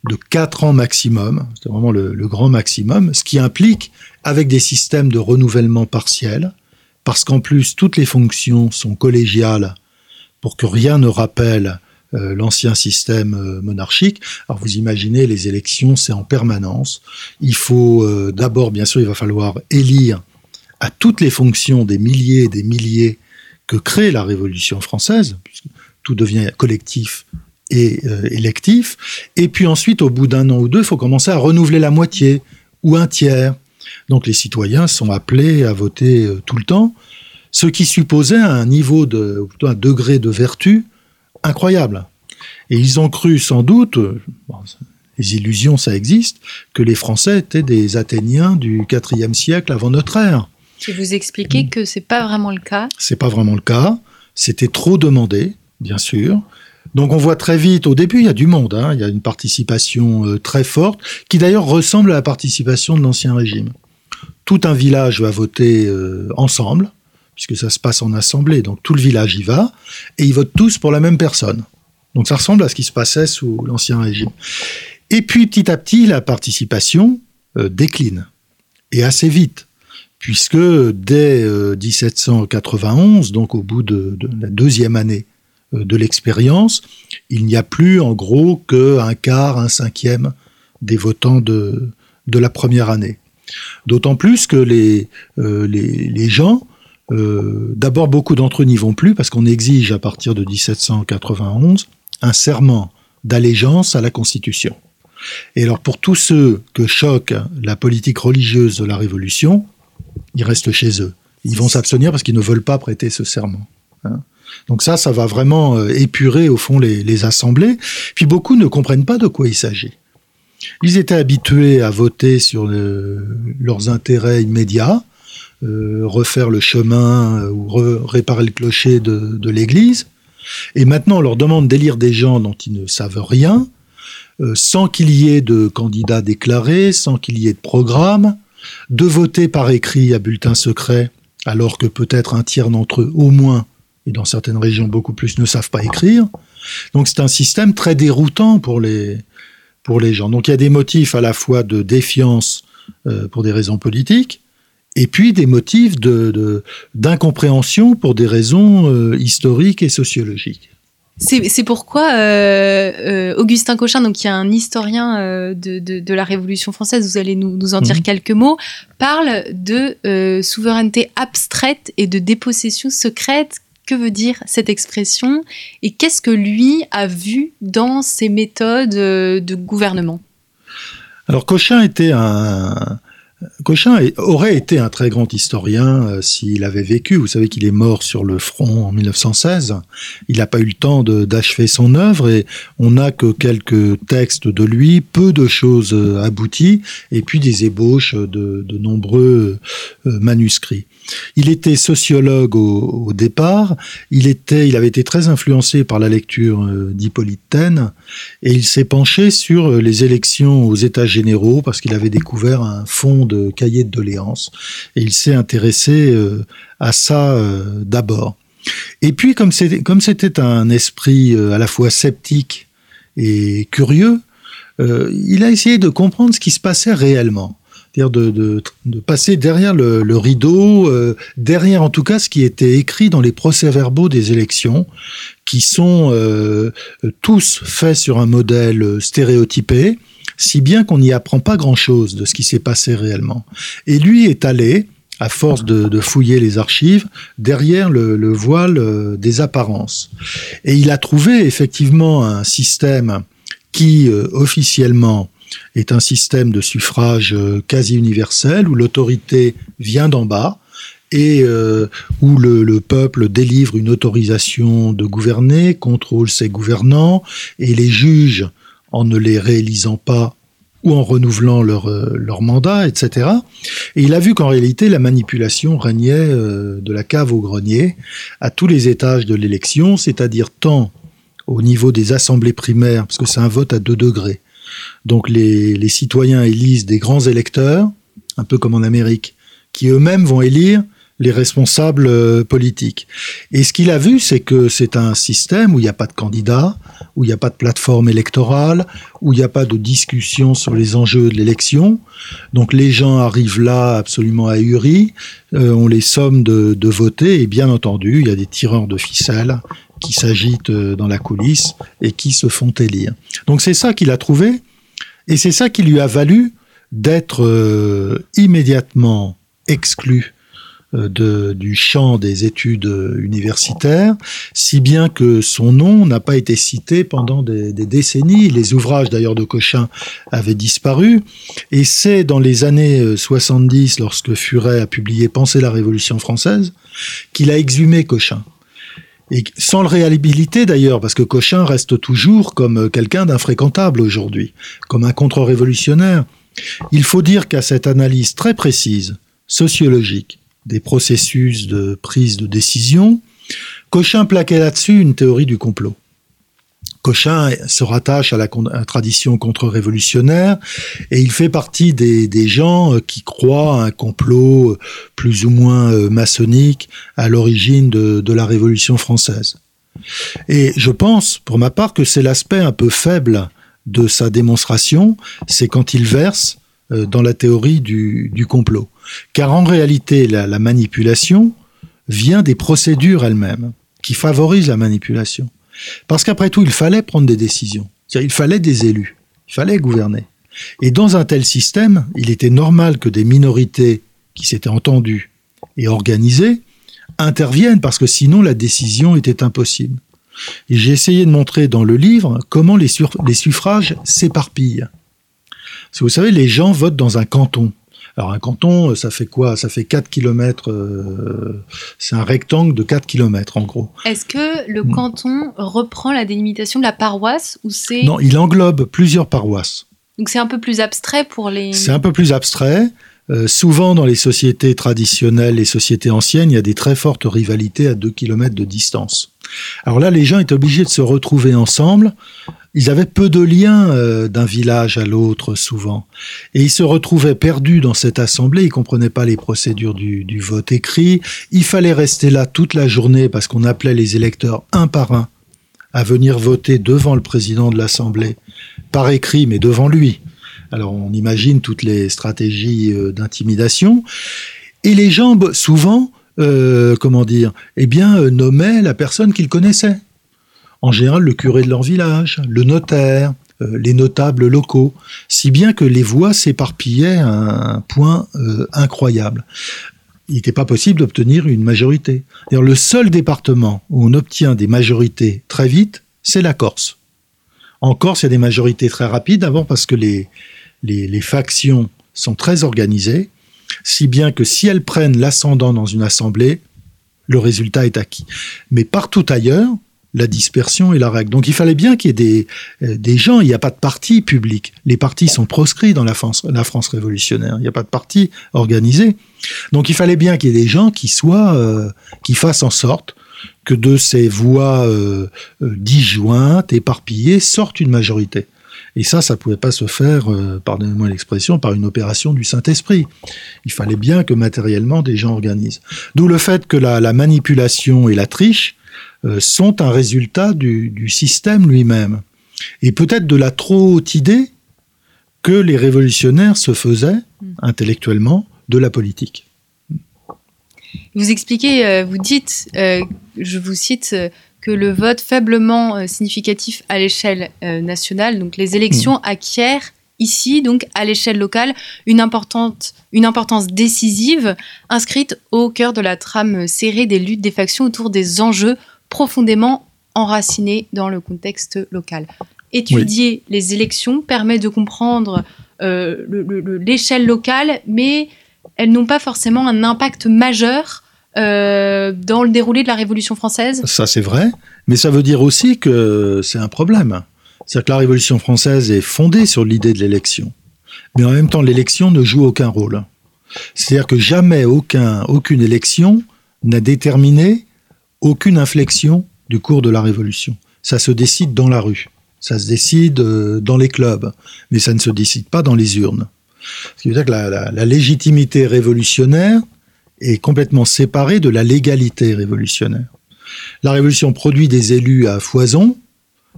[0.09, 3.91] de quatre ans maximum, c'est vraiment le, grand maximum, ce qui implique,
[4.23, 6.53] avec des systèmes de renouvellement partiel,
[7.03, 9.75] parce qu'en plus toutes les fonctions sont collégiales
[10.41, 11.79] pour que rien ne rappelle
[12.15, 14.23] euh, l'ancien système euh, monarchique.
[14.47, 17.03] Alors vous imaginez, les élections, c'est en permanence.
[17.41, 20.23] Il faut d'abord, bien sûr, il va falloir élire
[20.79, 23.17] à toutes les fonctions des milliers et des milliers
[23.67, 25.65] que crée la Révolution française, puisque
[26.03, 27.25] tout devient collectif
[27.69, 29.29] et euh, électif.
[29.35, 31.91] Et puis ensuite, au bout d'un an ou deux, il faut commencer à renouveler la
[31.91, 32.41] moitié
[32.83, 33.55] ou un tiers.
[34.07, 36.95] Donc les citoyens sont appelés à voter euh, tout le temps,
[37.51, 40.85] ce qui supposait un niveau de, plutôt un degré de vertu
[41.43, 42.05] incroyable.
[42.69, 44.21] Et ils ont cru sans doute, euh,
[45.17, 46.37] les illusions ça existe,
[46.73, 50.49] que les Français étaient des Athéniens du IVe siècle avant notre ère.
[50.87, 52.89] Et vous expliquez que c'est pas vraiment le cas.
[52.97, 53.99] C'est pas vraiment le cas.
[54.33, 56.41] C'était trop demandé, bien sûr.
[56.95, 58.93] Donc on voit très vite, au début il y a du monde, hein.
[58.93, 63.01] il y a une participation euh, très forte, qui d'ailleurs ressemble à la participation de
[63.01, 63.69] l'Ancien Régime.
[64.45, 66.91] Tout un village va voter euh, ensemble,
[67.35, 69.71] puisque ça se passe en assemblée, donc tout le village y va,
[70.17, 71.63] et ils votent tous pour la même personne.
[72.15, 74.31] Donc ça ressemble à ce qui se passait sous l'Ancien Régime.
[75.11, 77.19] Et puis petit à petit, la participation
[77.57, 78.25] euh, décline,
[78.91, 79.67] et assez vite
[80.19, 85.25] puisque dès 1791, donc au bout de la deuxième année
[85.73, 86.81] euh, de l'expérience,
[87.29, 90.33] il n'y a plus en gros qu'un quart, un cinquième
[90.81, 91.91] des votants de,
[92.27, 93.19] la première année.
[93.85, 95.67] D'autant plus que les, euh,
[96.27, 96.65] gens,
[97.11, 101.87] euh, d'abord beaucoup d'entre eux n'y vont plus parce qu'on exige à partir de 1791
[102.21, 102.91] un serment
[103.23, 104.75] d'allégeance à la Constitution.
[105.55, 109.65] Et alors pour tous ceux que choque la politique religieuse de la Révolution,
[110.35, 111.13] ils restent chez eux.
[111.45, 113.67] Ils vont s'abstenir parce qu'ils ne veulent pas prêter ce serment.
[114.03, 114.21] Hein.
[114.67, 117.77] Donc ça, ça va vraiment euh, épurer au fond les, assemblées.
[118.15, 119.93] Puis beaucoup ne comprennent pas de quoi il s'agit.
[120.83, 125.03] Ils étaient habitués à voter sur leurs intérêts immédiats,
[125.63, 127.67] euh, refaire le chemin euh, ou
[128.05, 130.07] réparer le clocher de, l'église.
[130.75, 133.67] Et maintenant, on leur demande d'élire des gens dont ils ne savent rien,
[134.53, 138.37] sans qu'il y ait de candidats déclarés, sans qu'il y ait de programme,
[138.89, 141.11] de voter par écrit à bulletin secret,
[141.45, 143.65] alors que peut-être un tiers d'entre eux, au moins,
[144.05, 146.27] et dans certaines régions beaucoup plus, ne savent pas écrire.
[146.93, 149.19] Donc c'est un système très déroutant pour les,
[150.11, 150.29] gens.
[150.29, 152.63] Donc il y a des motifs à la fois de défiance
[153.07, 154.41] euh, pour des raisons politiques,
[154.95, 155.95] et puis des motifs
[156.95, 160.69] d'incompréhension pour des raisons euh, historiques et sociologiques.
[161.19, 166.13] C'est pourquoi euh, euh, Augustin Cochin, donc qui est un historien euh, de, de, de,
[166.13, 168.01] la Révolution française, vous allez nous, nous en dire mmh.
[168.01, 168.57] quelques mots,
[168.97, 173.59] parle de souveraineté abstraite et de dépossession secrète.
[173.85, 175.43] Que veut dire cette expression
[175.81, 180.21] et qu'est-ce que lui a vu dans ses méthodes de gouvernement?
[181.27, 182.99] Alors Cochin était un,
[183.63, 187.15] Cochin aurait été un très grand historien euh, s'il avait vécu.
[187.15, 189.75] Vous savez qu'il est mort sur le front en 1916.
[190.29, 192.45] Il n'a pas eu le temps d'achever son œuvre et
[192.77, 197.65] on n'a que quelques textes de lui, peu de choses euh, abouties et puis des
[197.65, 199.59] ébauches de, de nombreux
[200.05, 200.85] euh, manuscrits.
[201.35, 203.75] Il était sociologue au, départ,
[204.11, 207.91] il, était, il avait été très influencé par la lecture d'Hippolyte Taine,
[208.43, 212.85] et il s'est penché sur les élections aux États généraux parce qu'il avait découvert un
[212.85, 214.51] fonds de cahiers de doléances,
[214.95, 216.45] et il s'est intéressé euh,
[216.79, 217.37] à ça
[217.81, 218.35] d'abord.
[219.01, 222.67] Et puis, comme c'était un esprit à la fois sceptique
[223.17, 224.19] et curieux,
[224.79, 227.59] il a essayé de comprendre ce qui se passait réellement
[227.93, 233.09] c'est-à-dire de, passer derrière le, rideau, euh, derrière en tout cas ce qui était écrit
[233.09, 234.85] dans les procès-verbaux des élections,
[235.45, 236.71] qui sont euh,
[237.21, 239.97] tous faits sur un modèle stéréotypé,
[240.39, 243.45] si bien qu'on n'y apprend pas grand-chose de ce qui s'est passé réellement.
[243.85, 244.87] Et lui est allé,
[245.19, 250.09] à force de, fouiller les archives, derrière le, le, voile euh, des apparences.
[250.63, 253.23] Et il a trouvé effectivement un système
[253.73, 255.29] qui, euh, officiellement,
[255.75, 260.57] est un système de suffrage euh, quasi universel où l'autorité vient d'en bas
[261.11, 261.43] et
[262.21, 267.23] où le, le, peuple délivre une autorisation de gouverner, contrôle ses gouvernants,
[267.57, 268.47] et les juges,
[268.91, 270.35] en ne les réalisant pas
[270.83, 273.27] ou en renouvelant leur, euh, leur mandat, etc.
[273.95, 277.97] Et il a vu qu'en réalité, la manipulation régnait euh, de la cave au grenier
[278.39, 280.91] à tous les étages de l'élection, c'est-à-dire tant
[281.47, 284.39] au niveau des assemblées primaires, parce que c'est un vote à deux degrés,
[285.05, 287.89] donc les, les, citoyens élisent des grands électeurs,
[288.37, 289.35] un peu comme en Amérique,
[289.73, 290.83] qui eux-mêmes vont élire
[291.19, 293.07] les responsables euh, politiques.
[293.51, 296.07] Et ce qu'il a vu, c'est que c'est un système où il n'y a pas
[296.07, 296.77] de candidat,
[297.15, 298.87] où il n'y a pas de plateforme électorale,
[299.21, 301.99] où il n'y a pas de discussion sur les enjeux de l'élection.
[302.53, 305.13] Donc les gens arrivent là absolument ahuris,
[305.53, 308.97] euh, on les somme de, voter, et bien entendu, il y a des tireurs de
[308.97, 309.59] ficelles
[309.99, 313.13] qui s'agitent euh, dans la coulisse et qui se font élire.
[313.45, 314.61] Donc c'est ça qu'il a trouvé,
[315.27, 316.53] et c'est ça qui lui a valu
[316.91, 320.33] d'être immédiatement exclu
[320.93, 324.15] de, du champ des études universitaires,
[324.53, 328.49] si bien que son nom n'a pas été cité pendant des, des décennies.
[328.49, 329.89] Les ouvrages d'ailleurs de Cochin
[330.31, 331.21] avaient disparu,
[331.71, 336.73] et c'est dans les années 70, lorsque Furet a publié Penser la Révolution française,
[337.33, 338.43] qu'il a exhumé Cochin
[339.31, 344.53] et sans le réhabiliter d'ailleurs, parce que Cochin reste toujours comme quelqu'un d'infréquentable aujourd'hui,
[344.87, 346.25] comme un contre-révolutionnaire.
[346.91, 353.21] Il faut dire qu'à cette analyse très précise, sociologique, des processus de prise de décision,
[353.89, 355.95] Cochin plaquait là-dessus une théorie du complot.
[357.01, 358.47] Cochin se rattache à la,
[358.85, 360.57] tradition contre-révolutionnaire
[361.11, 364.77] et il fait partie des, gens euh, qui croient à un complot euh,
[365.15, 369.57] plus ou moins euh, maçonnique à l'origine de, la Révolution française.
[370.47, 373.49] Et je pense, pour ma part, que c'est l'aspect un peu faible
[373.85, 375.17] de sa démonstration,
[375.47, 376.57] c'est quand il verse
[376.89, 378.89] dans la théorie du complot.
[379.33, 381.53] Car en réalité, la, la manipulation
[382.07, 385.49] vient des procédures elles-mêmes, qui favorisent la manipulation.
[386.07, 387.89] Parce qu'après tout, il fallait prendre des décisions.
[388.15, 389.15] Il fallait des élus.
[389.47, 390.25] Il fallait gouverner.
[390.81, 394.01] Et dans un tel système, il était normal que des minorités
[394.33, 395.31] qui s'étaient entendues
[395.77, 396.61] et organisées
[397.17, 399.99] interviennent parce que sinon la décision était impossible.
[400.69, 402.87] Et j'ai essayé de montrer dans le livre comment les,
[403.27, 404.87] les suffrages s'éparpillent.
[405.89, 407.73] Parce que vous savez, les gens votent dans un canton.
[408.17, 409.55] Alors un canton, ça fait quoi?
[409.55, 411.63] Ça fait 4 km, euh,
[411.97, 413.89] c'est un rectangle de 4 km en gros.
[414.05, 414.91] Est-ce que le mmh.
[414.91, 419.87] canton reprend la délimitation de la paroisse ou c'est Non, il englobe plusieurs paroisses.
[420.17, 422.89] Donc c'est un peu plus abstrait pour les C'est un peu plus abstrait.
[423.29, 427.25] Euh, souvent dans les sociétés traditionnelles, les sociétés anciennes, il y a des très fortes
[427.25, 429.31] rivalités à 2 km de distance.
[429.85, 432.13] Alors là, les gens étaient obligés de se retrouver ensemble
[432.75, 436.07] ils avaient peu de liens euh, d'un village à l'autre souvent.
[436.53, 440.39] Et ils se retrouvaient perdus dans cette assemblée, ils comprenaient pas les procédures du, du
[440.39, 441.21] vote écrit.
[441.51, 445.27] Il fallait rester là toute la journée parce qu'on appelait les électeurs un par un
[445.93, 448.37] à venir voter devant le président de l'Assemblée,
[448.91, 450.21] par écrit, mais devant lui.
[450.71, 454.03] Alors on imagine toutes les stratégies euh, d'intimidation.
[454.83, 459.97] Et les gens, souvent, euh, comment dire, eh bien, euh, nommaient la personne qu'ils connaissaient
[460.81, 464.93] en général le curé de leur village, le notaire, euh, les notables locaux,
[465.27, 468.27] si bien que les voix s'éparpillaient à un point
[468.71, 469.43] incroyable.
[470.29, 472.23] Il n'était pas possible d'obtenir une majorité.
[472.51, 476.97] Le seul département où on obtient des majorités très vite, c'est la Corse.
[477.81, 480.29] En Corse, il y a des majorités très rapides, avant parce que les,
[480.83, 483.29] les factions sont très organisées,
[483.83, 486.61] si bien que si elles prennent l'ascendant dans une assemblée,
[487.27, 488.25] le résultat est acquis.
[488.71, 489.69] Mais partout ailleurs,
[490.13, 491.29] la dispersion est la règle.
[491.29, 492.47] Donc il fallait bien qu'il y ait
[492.81, 494.73] des, euh, gens, il n'y a pas de parti public.
[494.85, 496.43] Les partis sont proscrits dans la France,
[496.87, 497.55] révolutionnaire.
[497.57, 499.15] Il n'y a pas de parti organisé.
[499.71, 501.91] Donc il fallait bien qu'il y ait des gens qui soient, euh,
[502.23, 503.15] qui fassent en sorte
[503.65, 505.27] que de ces voix euh
[505.61, 508.47] disjointes, éparpillées, sorte une majorité.
[508.95, 510.27] Et ça, ça pouvait pas se faire,
[510.65, 513.05] pardonnez-moi l'expression, par une opération du Saint-Esprit.
[513.65, 515.81] Il fallait bien que matériellement des gens organisent.
[516.15, 518.75] D'où le fait que la, la manipulation et la triche
[519.25, 522.21] euh, sont un résultat du, système lui-même.
[522.81, 524.49] Et peut-être de la trop haute idée
[525.41, 527.53] que les révolutionnaires se faisaient hmm.
[527.61, 529.45] intellectuellement de la politique.
[531.15, 533.03] Vous expliquez, euh, vous dites, euh,
[533.37, 534.15] je vous cite,
[534.61, 539.21] que le vote faiblement significatif à l'échelle nationale, donc les élections hmm.
[539.23, 541.73] acquièrent ici, donc à l'échelle locale,
[542.05, 544.55] une, importante, une importance décisive
[544.89, 548.77] inscrite au cœur de la trame serrée des luttes des factions autour des enjeux
[549.09, 552.27] profondément enraciné dans le contexte local.
[552.71, 555.43] Étudier les élections permet de comprendre
[555.81, 556.25] euh,
[556.85, 558.29] l'échelle locale, mais
[558.75, 561.03] elles n'ont pas forcément un impact majeur
[561.37, 563.81] euh, dans le déroulé de la Révolution française.
[563.85, 564.51] Ça c'est vrai,
[564.87, 567.21] mais ça veut dire aussi que c'est un problème.
[567.65, 570.51] C'est-à-dire que la Révolution française est fondée sur l'idée de l'élection,
[571.17, 573.03] mais en même temps l'élection ne joue aucun rôle.
[573.73, 576.23] C'est-à-dire que jamais aucun, aucune élection
[576.63, 577.65] n'a déterminé
[578.21, 580.55] aucune inflexion du cours de la Révolution.
[580.81, 584.31] Ça se décide dans la rue, ça se décide euh, dans les clubs,
[584.71, 586.27] mais ça ne se décide pas dans les urnes.
[586.97, 589.61] Ce qui veut dire que la, légitimité révolutionnaire
[590.21, 593.07] est complètement séparée de la légalité révolutionnaire.
[593.83, 595.97] La Révolution produit des élus à foison,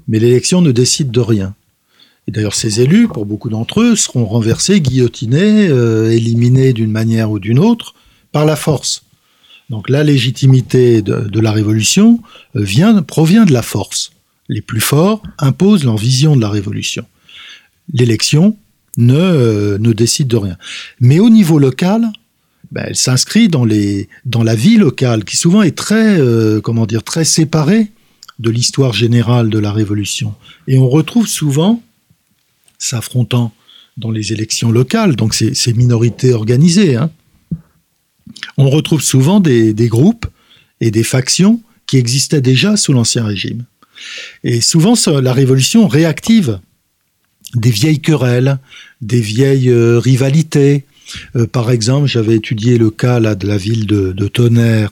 [0.08, 1.56] mais l'élection ne décide de rien.
[2.28, 7.32] Et d'ailleurs, ces élus, pour beaucoup d'entre eux, seront renversés, guillotinés, euh, éliminés d'une manière
[7.32, 7.96] ou d'une autre
[8.32, 9.04] par la force.
[9.70, 12.20] Donc la légitimité de, la révolution
[12.56, 14.12] euh, vient, provient de la force.
[14.50, 17.06] Les plus forts imposent leur vision de la révolution.
[17.94, 18.58] L'élection
[18.98, 20.58] ne, euh, ne décide de rien.
[21.00, 22.12] Mais au niveau local,
[22.72, 23.68] ben, elle s'inscrit dans,
[24.26, 27.92] dans la vie locale, qui souvent est très, euh, comment dire, très séparée
[28.40, 30.34] de l'histoire générale de la Révolution.
[30.68, 31.82] Et on retrouve souvent,
[32.80, 33.54] s'affrontant
[33.98, 37.12] dans les élections locales, donc ces, minorités organisées, hein,
[38.58, 40.26] on retrouve souvent des, groupes
[40.80, 43.66] et des factions qui existaient déjà sous l'Ancien Régime.
[44.44, 46.60] Et souvent, la Révolution réactive
[47.54, 48.60] des vieilles querelles,
[49.02, 50.86] des vieilles euh, rivalités.
[51.36, 54.92] Euh, par exemple, j'avais étudié le cas de la ville de, Tonnerre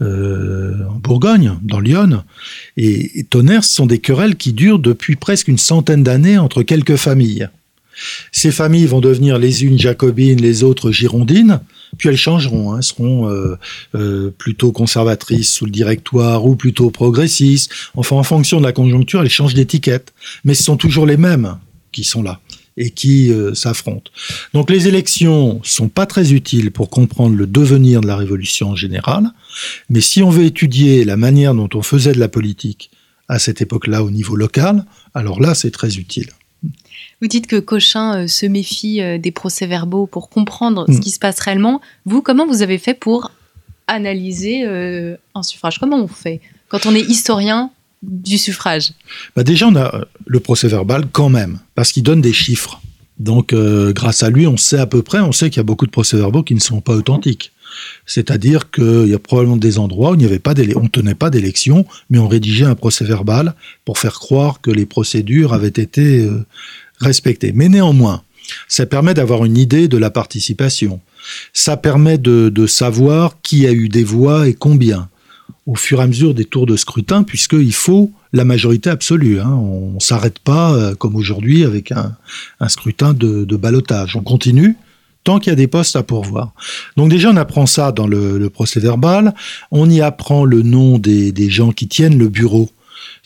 [0.00, 2.22] euh, en Bourgogne, dans Lyon.
[2.76, 6.96] Et, Tonnerre, ce sont des querelles qui durent depuis presque une centaine d'années entre quelques
[6.96, 7.48] familles.
[8.32, 11.60] Ces familles vont devenir les unes jacobines, les autres girondines,
[11.98, 13.28] puis elles changeront, hein, seront
[13.94, 17.70] euh, plutôt conservatrices sous le directoire ou plutôt progressistes.
[17.94, 21.58] Enfin, en fonction de la conjoncture, elles changent d'étiquette, mais ce sont toujours les mêmes
[21.92, 22.40] qui sont là
[22.76, 24.10] et qui euh, s'affrontent.
[24.54, 28.76] Donc les élections sont pas très utiles pour comprendre le devenir de la révolution en
[28.76, 29.30] général,
[29.88, 32.90] mais si on veut étudier la manière dont on faisait de la politique
[33.28, 36.30] à cette époque-là au niveau local, alors là c'est très utile.
[37.20, 41.00] Vous dites que Cochin euh, se méfie euh, des procès-verbaux pour comprendre ce mm.
[41.00, 41.80] qui se passe réellement.
[42.06, 43.32] Vous, comment vous avez fait pour
[43.86, 44.64] analyser
[45.34, 45.80] un suffrage?
[45.80, 46.40] Comment on fait?
[46.68, 47.72] Quand on est historien
[48.02, 48.92] du suffrage
[49.36, 52.80] bah Déjà, on a le procès-verbal quand même, parce qu'il donne des chiffres.
[53.18, 55.86] Donc, grâce à lui, on sait à peu près, on sait qu'il y a beaucoup
[55.86, 57.52] de procès-verbaux qui ne sont pas authentiques.
[58.06, 61.14] C'est-à-dire qu'il y a probablement des endroits où il n'y avait pas on ne tenait
[61.14, 66.28] pas d'élection, mais on rédigeait un procès-verbal pour faire croire que les procédures avaient été
[67.00, 67.52] respecté.
[67.54, 68.22] Mais néanmoins,
[68.68, 71.00] ça permet d'avoir une idée de la participation.
[71.52, 75.08] Ça permet de, savoir qui a eu des voix et combien
[75.70, 79.38] au fur et à mesure des tours de scrutin, puisqu'il faut la majorité absolue.
[79.38, 79.50] Hein.
[79.50, 82.16] On ne s'arrête pas, euh, comme aujourd'hui, avec un,
[82.66, 84.16] scrutin de, de balotage.
[84.16, 84.76] On continue
[85.22, 86.54] tant qu'il y a des postes à pourvoir.
[86.96, 89.32] Donc déjà, on apprend ça dans le, procès verbal.
[89.70, 92.68] On y apprend le nom des gens qui tiennent le bureau,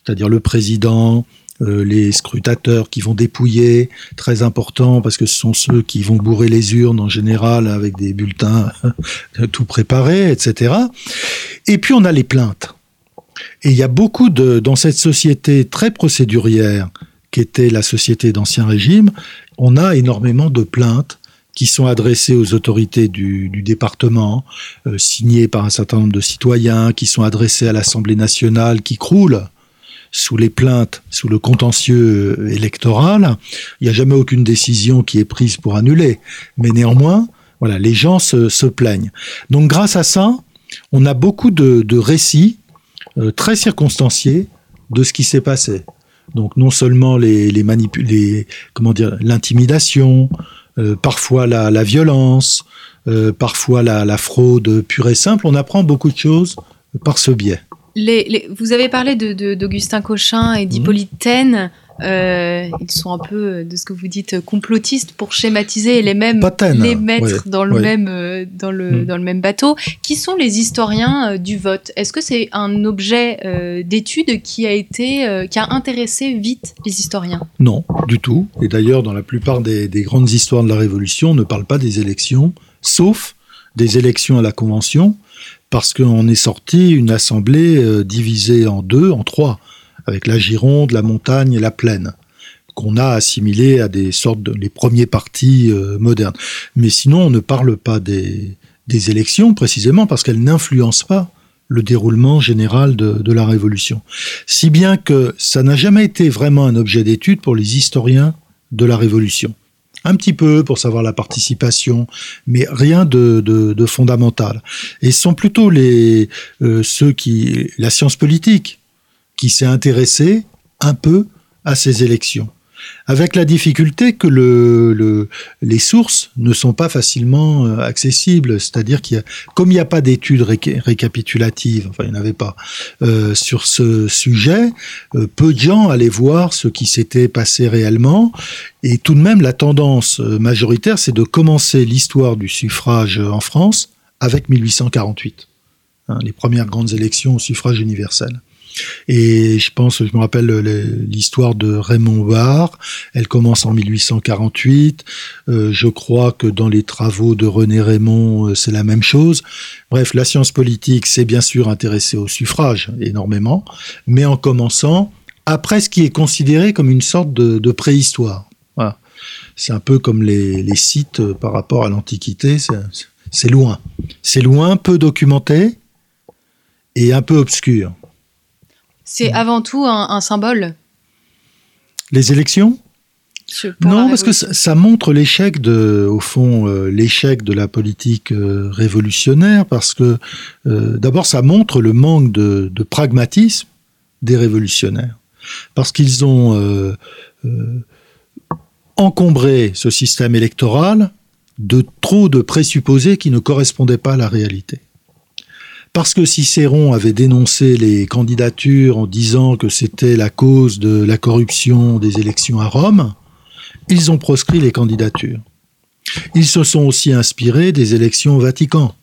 [0.04, 1.24] c'est-à-dire le président,
[1.62, 6.16] euh, les scrutateurs qui vont dépouiller, très important parce que ce sont ceux qui vont
[6.16, 8.72] bourrer les urnes en général avec des bulletins
[9.52, 10.74] tout préparés, etc.
[11.66, 12.74] Et puis on a les plaintes.
[13.62, 16.90] Et il y a beaucoup de, dans cette société très procédurière
[17.30, 19.10] qu'était la société d'Ancien Régime,
[19.58, 21.18] on a énormément de plaintes
[21.54, 24.44] qui sont adressées aux autorités du, département,
[24.86, 28.96] euh, signées par un certain nombre de citoyens, qui sont adressées à l'Assemblée nationale, qui
[28.96, 29.48] croulent
[30.16, 33.36] sous les plaintes, sous le contentieux électoral.
[33.80, 36.20] Il n'y a jamais aucune décision qui est prise pour annuler.
[36.56, 37.26] Mais néanmoins,
[37.58, 39.10] voilà, les gens se, plaignent.
[39.50, 40.32] Donc grâce à ça,
[40.92, 42.58] on a beaucoup de, récits
[43.18, 44.46] euh, très circonstanciés
[44.90, 45.82] de ce qui s'est passé.
[46.36, 50.30] Donc non seulement les, les, comment dire, l'intimidation,
[50.78, 52.64] euh, parfois la, violence,
[53.08, 55.48] euh, parfois la, fraude pure et simple.
[55.48, 56.54] On apprend beaucoup de choses
[57.04, 57.60] par ce biais.
[57.96, 61.68] Vous avez parlé d'Augustin de, Cochin et d'Hippolyte mmh.
[62.02, 66.14] Euh, ils sont un peu, euh, de ce que vous dites, complotistes pour schématiser les
[66.14, 66.40] mêmes,
[66.74, 69.04] les mettre dans le même, euh, dans le, hmm.
[69.06, 69.76] dans le même bateau.
[70.02, 71.92] Qui sont les historiens du vote?
[71.96, 77.42] Est-ce que c'est un objet d'étude qui a été, qui a intéressé vite les historiens?
[77.60, 78.46] Non, du tout.
[78.60, 81.64] Et d'ailleurs, dans la plupart des, des grandes histoires de la Révolution, on ne parle
[81.64, 83.36] pas des élections, sauf
[83.76, 85.16] des élections à la Convention,
[85.74, 89.58] parce qu'on est sorti une assemblée divisée en deux, en trois
[90.06, 92.12] avec la Gironde, la montagne et la plaine
[92.74, 96.36] qu'on a assimilé à des sortes de premiers partis euh, modernes.
[96.76, 98.56] Mais sinon, on ne parle pas des,
[98.88, 101.32] élections précisément parce qu'elles n'influencent pas
[101.66, 104.00] le déroulement général de, la Révolution.
[104.46, 108.36] Si bien que ça n'a jamais été vraiment un objet d'étude pour les historiens
[108.70, 109.52] de la Révolution.
[110.04, 112.06] Un petit peu pour savoir la participation,
[112.46, 114.62] mais rien de, fondamental.
[115.02, 116.28] Et ce sont plutôt les,
[116.62, 118.80] euh, ceux qui, la science politique,
[119.36, 120.44] qui s'est intéressé
[120.80, 121.26] un peu
[121.64, 122.48] à ces élections.
[123.06, 125.28] Avec la difficulté que le,
[125.60, 129.22] les sources ne sont pas facilement euh, accessibles, c'est-à-dire qu'il y a,
[129.54, 132.56] comme il n'y a pas d'études récapitulatives, enfin il n'y en avait pas,
[133.02, 134.72] euh, sur ce sujet,
[135.14, 138.32] euh, peu de gens allaient voir ce qui s'était passé réellement,
[138.82, 143.90] et tout de même la tendance majoritaire, c'est de commencer l'histoire du suffrage en France
[144.20, 145.48] avec 1848,
[146.08, 148.40] hein, les premières grandes élections au suffrage universel.
[149.08, 150.46] Et je pense, je me rappelle
[151.08, 152.78] l'histoire de Raymond Barre.
[153.12, 155.04] Elle commence en 1848.
[155.48, 159.42] Euh, je crois que dans les travaux de René Raymond, euh, c'est la même chose.
[159.90, 163.64] Bref, la science politique s'est bien sûr intéressée au suffrage énormément,
[164.06, 165.12] mais en commençant
[165.46, 168.48] après ce qui est considéré comme une sorte de, préhistoire.
[169.56, 172.58] C'est un peu comme les, les sites euh, par rapport à l'Antiquité.
[173.30, 173.78] C'est loin.
[174.22, 175.78] C'est loin, peu documenté
[176.96, 177.92] et un peu obscur.
[179.04, 179.36] C'est mm.
[179.36, 180.74] avant tout un, symbole.
[182.10, 182.78] Les élections?
[183.82, 188.70] Non, parce que ça, montre l'échec de, au fond, euh, l'échec de la politique euh,
[188.72, 190.16] révolutionnaire, parce que
[190.66, 193.68] euh, d'abord ça montre le manque de, pragmatisme
[194.22, 195.18] des révolutionnaires,
[195.74, 196.96] parce qu'ils ont
[198.96, 201.12] encombré ce système électoral
[201.58, 204.80] de trop de présupposés qui ne correspondaient pas à la réalité
[205.94, 211.18] parce que Cicéron avait dénoncé les candidatures en disant que c'était la cause de la
[211.18, 213.14] corruption des élections à Rome,
[213.88, 215.38] ils ont proscrit les candidatures.
[216.34, 218.96] Ils se sont aussi inspirés des élections au Vatican,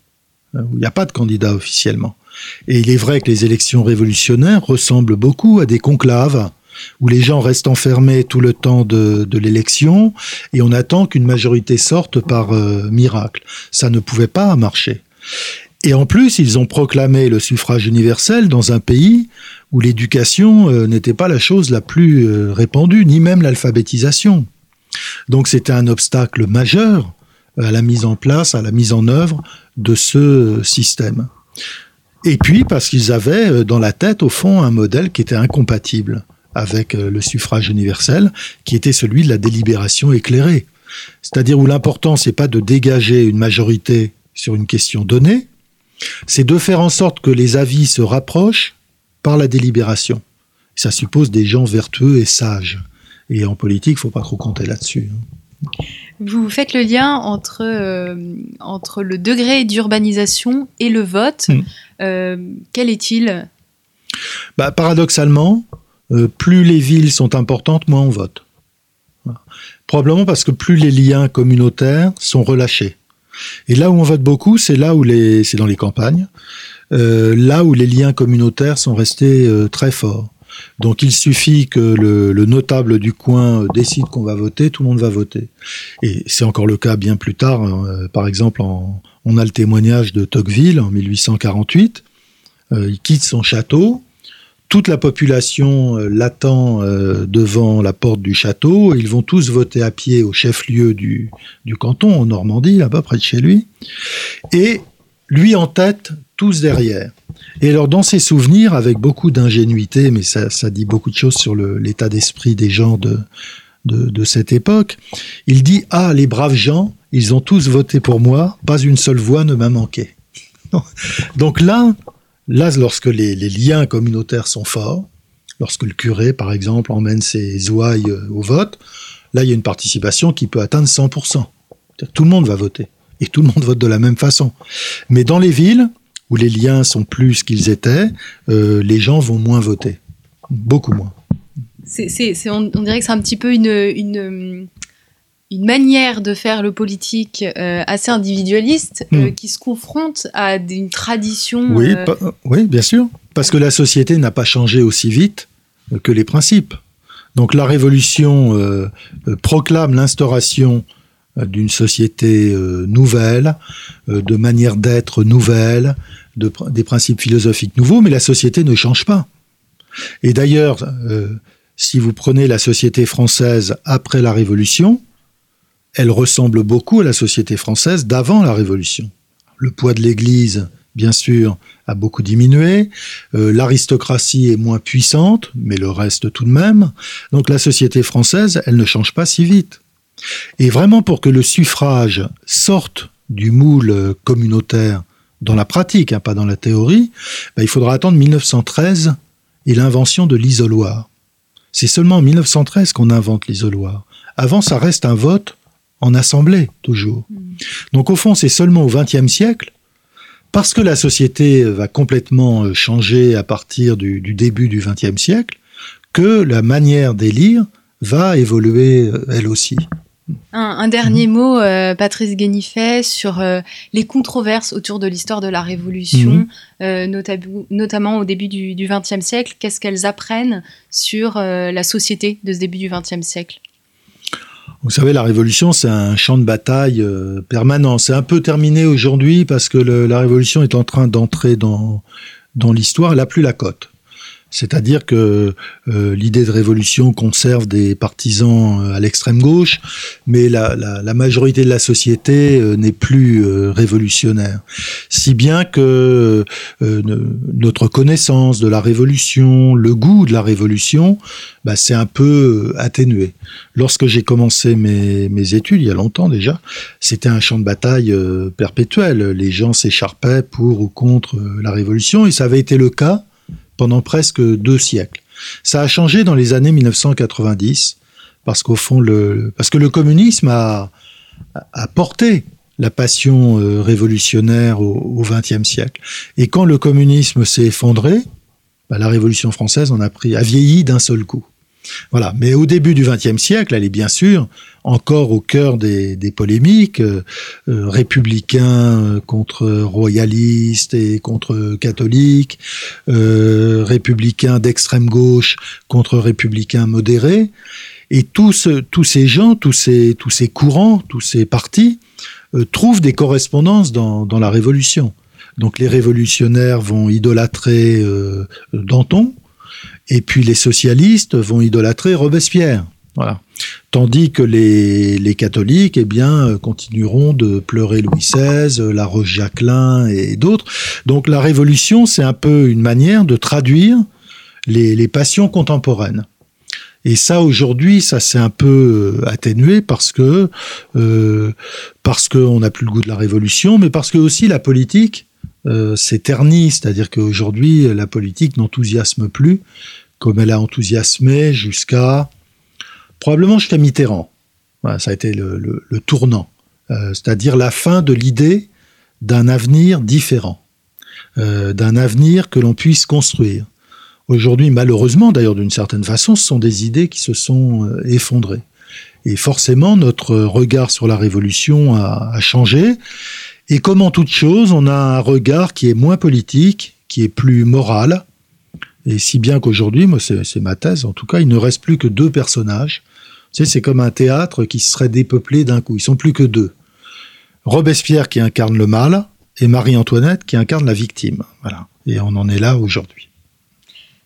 [0.53, 2.15] hein, où il n'y a pas de candidat officiellement.
[2.67, 6.51] Et il est vrai que les élections révolutionnaires ressemblent beaucoup à des conclaves,
[6.99, 10.13] où les gens restent enfermés tout le temps de, l'élection,
[10.51, 13.43] et on attend qu'une majorité sorte par euh, miracle.
[13.71, 15.01] Ça ne pouvait pas marcher.
[15.83, 19.29] Et en plus, ils ont proclamé le suffrage universel dans un pays
[19.71, 24.45] où l'éducation euh, n'était pas la chose la plus euh, répandue, ni même l'alphabétisation.
[25.27, 27.13] Donc c'était un obstacle majeur
[27.57, 29.41] à la mise en place, à la mise en œuvre
[29.77, 31.27] de ce système.
[32.25, 35.35] Et puis parce qu'ils avaient euh, dans la tête, au fond, un modèle qui était
[35.35, 38.29] incompatible avec le suffrage universel,
[38.65, 40.65] qui était celui de la délibération éclairée.
[41.21, 45.47] C'est-à-dire où l'important, c'est pas de dégager une majorité sur une question donnée,
[46.27, 48.75] c'est de faire en sorte que les avis se rapprochent
[49.23, 50.21] par la délibération.
[50.75, 52.79] Ça suppose des gens vertueux et sages.
[53.29, 55.09] Et en politique, il faut pas trop compter là-dessus.
[55.11, 55.19] Hein.
[56.19, 58.15] Vous faites le lien entre, euh,
[58.59, 61.47] entre le degré d'urbanisation et le vote.
[61.49, 61.61] Hmm.
[62.01, 62.37] Euh,
[62.73, 63.47] quel est-il?
[64.57, 65.63] Bah, Paradoxalement,
[66.11, 68.45] euh, plus les villes sont importantes, moins on vote.
[69.87, 72.97] Probablement parce que plus les liens communautaires sont relâchés.
[73.67, 75.03] Et là où on vote beaucoup, c'est là où
[75.43, 76.27] c'est dans les campagnes,
[76.91, 80.33] euh, là où les liens communautaires sont restés euh, très forts.
[80.79, 84.99] Donc il suffit que le, notable du coin décide qu'on va voter, tout le monde
[84.99, 85.47] va voter.
[86.03, 87.63] Et c'est encore le cas bien plus tard.
[87.63, 88.07] Hein.
[88.11, 92.03] par exemple, on a le témoignage de Tocqueville en 1848.
[92.73, 94.03] Euh, il quitte son château
[94.71, 98.95] toute la population euh, l'attend euh, devant la porte du château.
[98.95, 101.29] Ils vont tous voter à pied au chef-lieu du,
[101.65, 103.67] du canton, en Normandie, là-bas, près de chez lui.
[104.53, 104.79] Et
[105.27, 107.11] lui en tête, tous derrière.
[107.59, 111.53] Et alors, dans ses souvenirs, avec beaucoup d'ingénuité, mais ça, dit beaucoup de choses sur
[111.53, 113.19] l'état d'esprit des gens de,
[113.83, 114.97] de, de, cette époque,
[115.47, 119.17] il dit Ah, les braves gens, ils ont tous voté pour moi, pas une seule
[119.17, 120.15] voix ne m'a manqué.
[121.35, 121.93] Donc là,
[122.47, 125.07] Là, lorsque les, liens communautaires sont forts,
[125.59, 128.79] lorsque le curé, par exemple, emmène ses ouailles euh, au vote,
[129.33, 131.45] là, il y a une participation qui peut atteindre 100%.
[132.13, 132.87] Tout le monde va voter.
[133.19, 134.51] Et tout le monde vote de la même façon.
[135.09, 135.89] Mais dans les villes,
[136.29, 138.09] où les liens sont plus qu'ils étaient,
[138.49, 139.99] euh, les gens vont moins voter.
[140.49, 141.13] Beaucoup moins.
[142.47, 144.67] on, dirait que c'est un petit peu une une
[145.59, 149.35] manière de faire le politique euh, assez individualiste euh, hmm.
[149.35, 151.75] qui se confronte à une tradition.
[151.75, 155.49] Oui, euh, oui, bien sûr, parce que la société n'a pas changé aussi vite
[156.03, 156.73] que les principes.
[157.35, 158.57] Donc la révolution
[159.41, 160.83] proclame l'instauration
[161.37, 162.53] d'une société
[162.87, 163.55] nouvelle,
[164.07, 165.95] de manière d'être nouvelle,
[166.35, 169.27] de, des principes philosophiques nouveaux, mais la société ne change pas.
[170.23, 170.85] Et d'ailleurs,
[171.77, 175.01] si vous prenez la société française après la Révolution,
[175.95, 179.09] elle ressemble beaucoup à la société française d'avant la Révolution.
[179.57, 182.89] Le poids de l'Église, bien sûr, a beaucoup diminué.
[183.35, 186.91] Euh, l'aristocratie est moins puissante, mais le reste tout de même.
[187.31, 189.81] Donc la société française, elle ne change pas si vite.
[190.59, 195.03] Et vraiment pour que le suffrage sorte du moule communautaire
[195.41, 197.11] dans la pratique, hein, pas dans la théorie,
[197.55, 199.15] ben, il faudra attendre 1913
[199.65, 201.09] et l'invention de l'isoloir.
[201.71, 204.05] C'est seulement en 1913 qu'on invente l'isoloir.
[204.37, 205.57] Avant, ça reste un vote
[206.01, 207.23] en assemblée, toujours.
[207.29, 207.53] Hmm.
[207.93, 209.71] Donc au fond, c'est seulement au XXe siècle,
[210.51, 215.57] parce que la société va complètement euh, changer à partir du, début du XXe siècle,
[216.13, 217.65] que la manière d'élire
[218.01, 219.77] va évoluer euh, elle aussi.
[220.53, 221.31] Un, dernier hmm.
[221.31, 223.43] mot, euh, Patrice Guénifet, sur
[223.91, 226.47] les controverses autour de l'histoire de la Révolution,
[226.79, 227.65] hmm.
[227.69, 229.55] notamment au début du XXe siècle.
[229.59, 233.59] Qu'est-ce qu'elles apprennent sur la société de ce début du XXe siècle?
[234.83, 237.99] Vous savez, la révolution, c'est un champ de bataille euh, permanent.
[237.99, 242.01] C'est un peu terminé aujourd'hui parce que la révolution est en train d'entrer dans,
[242.55, 243.11] dans l'histoire.
[243.11, 243.90] Elle n'a plus la cote.
[244.51, 245.55] C'est-à-dire que
[245.87, 249.79] euh, l'idée de révolution conserve des partisans euh, à l'extrême gauche,
[250.27, 254.59] mais la, la, la, majorité de la société euh, n'est plus révolutionnaire.
[255.09, 256.43] Si bien que
[256.81, 261.17] notre connaissance de la révolution, le goût de la révolution,
[261.63, 263.33] bah, c'est un peu atténué.
[263.75, 266.59] Lorsque j'ai commencé mes, mes, études, il y a longtemps déjà,
[266.99, 268.13] c'était un champ de bataille
[268.57, 269.31] perpétuel.
[269.31, 273.23] Les gens s'écharpaient pour ou contre la révolution, et ça avait été le cas
[273.81, 275.23] pendant presque deux siècles.
[275.63, 277.97] Ça a changé dans les années 1990
[278.45, 280.91] parce qu'au fond, le, parce que le communisme a,
[281.55, 282.43] a porté
[282.77, 285.99] la passion euh, révolutionnaire au XXe siècle.
[286.37, 288.19] Et quand le communisme s'est effondré,
[288.87, 291.43] bah, la Révolution française en a pris, a vieilli d'un seul coup.
[292.11, 292.33] Voilà.
[292.37, 294.47] Mais au début du XXe siècle, elle est bien sûr
[294.83, 297.23] encore au cœur des, polémiques, euh,
[297.67, 302.59] euh, républicains euh, contre royalistes et contre catholiques,
[303.07, 305.55] républicains d'extrême gauche
[305.87, 307.51] contre républicains modérés.
[308.09, 308.67] Et tous,
[309.03, 310.15] ces gens, tous ces,
[310.53, 311.99] courants, tous ces partis
[312.71, 315.13] trouvent des correspondances dans, la Révolution.
[315.57, 318.03] Donc les révolutionnaires vont idolâtrer
[318.73, 319.33] Danton,
[320.09, 322.85] et puis les socialistes vont idolâtrer Robespierre.
[323.15, 323.41] Voilà.
[323.91, 330.35] Tandis que les, les catholiques, eh bien, continueront de pleurer Louis XVI, La Roche-Jacquelin et
[330.37, 330.65] d'autres.
[331.05, 333.97] Donc la Révolution, c'est un peu une manière de traduire
[334.65, 336.25] les, les passions contemporaines.
[337.03, 340.49] Et ça, aujourd'hui, ça s'est un peu euh, atténué parce que
[340.95, 341.51] euh,
[342.03, 345.25] parce qu'on n'a plus le goût de la Révolution, mais parce que aussi la politique
[345.65, 349.61] euh, s'est ternie, c'est-à-dire qu'aujourd'hui, la politique n'enthousiasme plus
[350.21, 352.29] comme elle a enthousiasmé jusqu'à
[353.19, 354.31] probablement jusqu'à Mitterrand.
[354.99, 356.47] ça a été le, tournant,
[356.91, 358.69] euh, c'est-à-dire la fin de l'idée
[359.21, 360.63] d'un avenir différent,
[361.39, 363.65] euh, d'un avenir que l'on puisse construire.
[364.27, 368.61] Aujourd'hui, malheureusement, d'ailleurs, d'une certaine façon, ce sont des idées qui se sont euh, effondrées.
[369.25, 372.97] Et forcément, notre regard sur la révolution a changé.
[373.71, 377.29] Et comme en toute chose, on a un regard qui est moins politique, qui est
[377.29, 378.25] plus moral,
[379.05, 381.97] et si bien qu'aujourd'hui, moi c'est ma thèse en tout cas, il ne reste plus
[381.97, 383.01] que deux personnages.
[383.53, 385.95] C'est comme un théâtre qui serait dépeuplé d'un coup.
[385.95, 386.73] Ils sont plus que deux.
[387.63, 391.43] Robespierre qui incarne le mal et Marie-Antoinette qui incarne la victime.
[391.61, 391.87] Voilà.
[392.05, 393.29] Et on en est là aujourd'hui.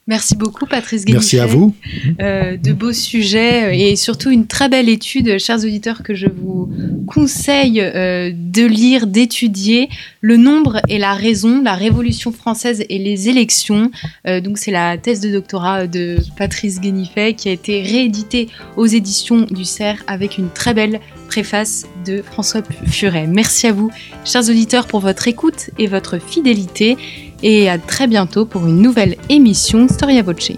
[0.07, 1.37] Merci beaucoup, Patrice Guénichet.
[1.37, 1.73] Merci à vous.
[2.21, 6.27] Euh, de beaux sujets euh, et surtout une très belle étude, chers auditeurs, que je
[6.27, 6.69] vous
[7.07, 9.89] conseille euh, de lire, d'étudier.
[10.21, 13.89] Le nombre et la raison, la Révolution française et les élections.
[14.25, 19.41] donc, c'est la thèse de doctorat de Patrice Guénifet qui a été rééditée aux éditions
[19.41, 23.27] du CERF avec une très belle préface de François Furet.
[23.27, 23.91] Merci à vous,
[24.23, 26.97] chers auditeurs, pour votre écoute et votre fidélité
[27.43, 30.51] et à très bientôt pour une nouvelle émission Storia Voce.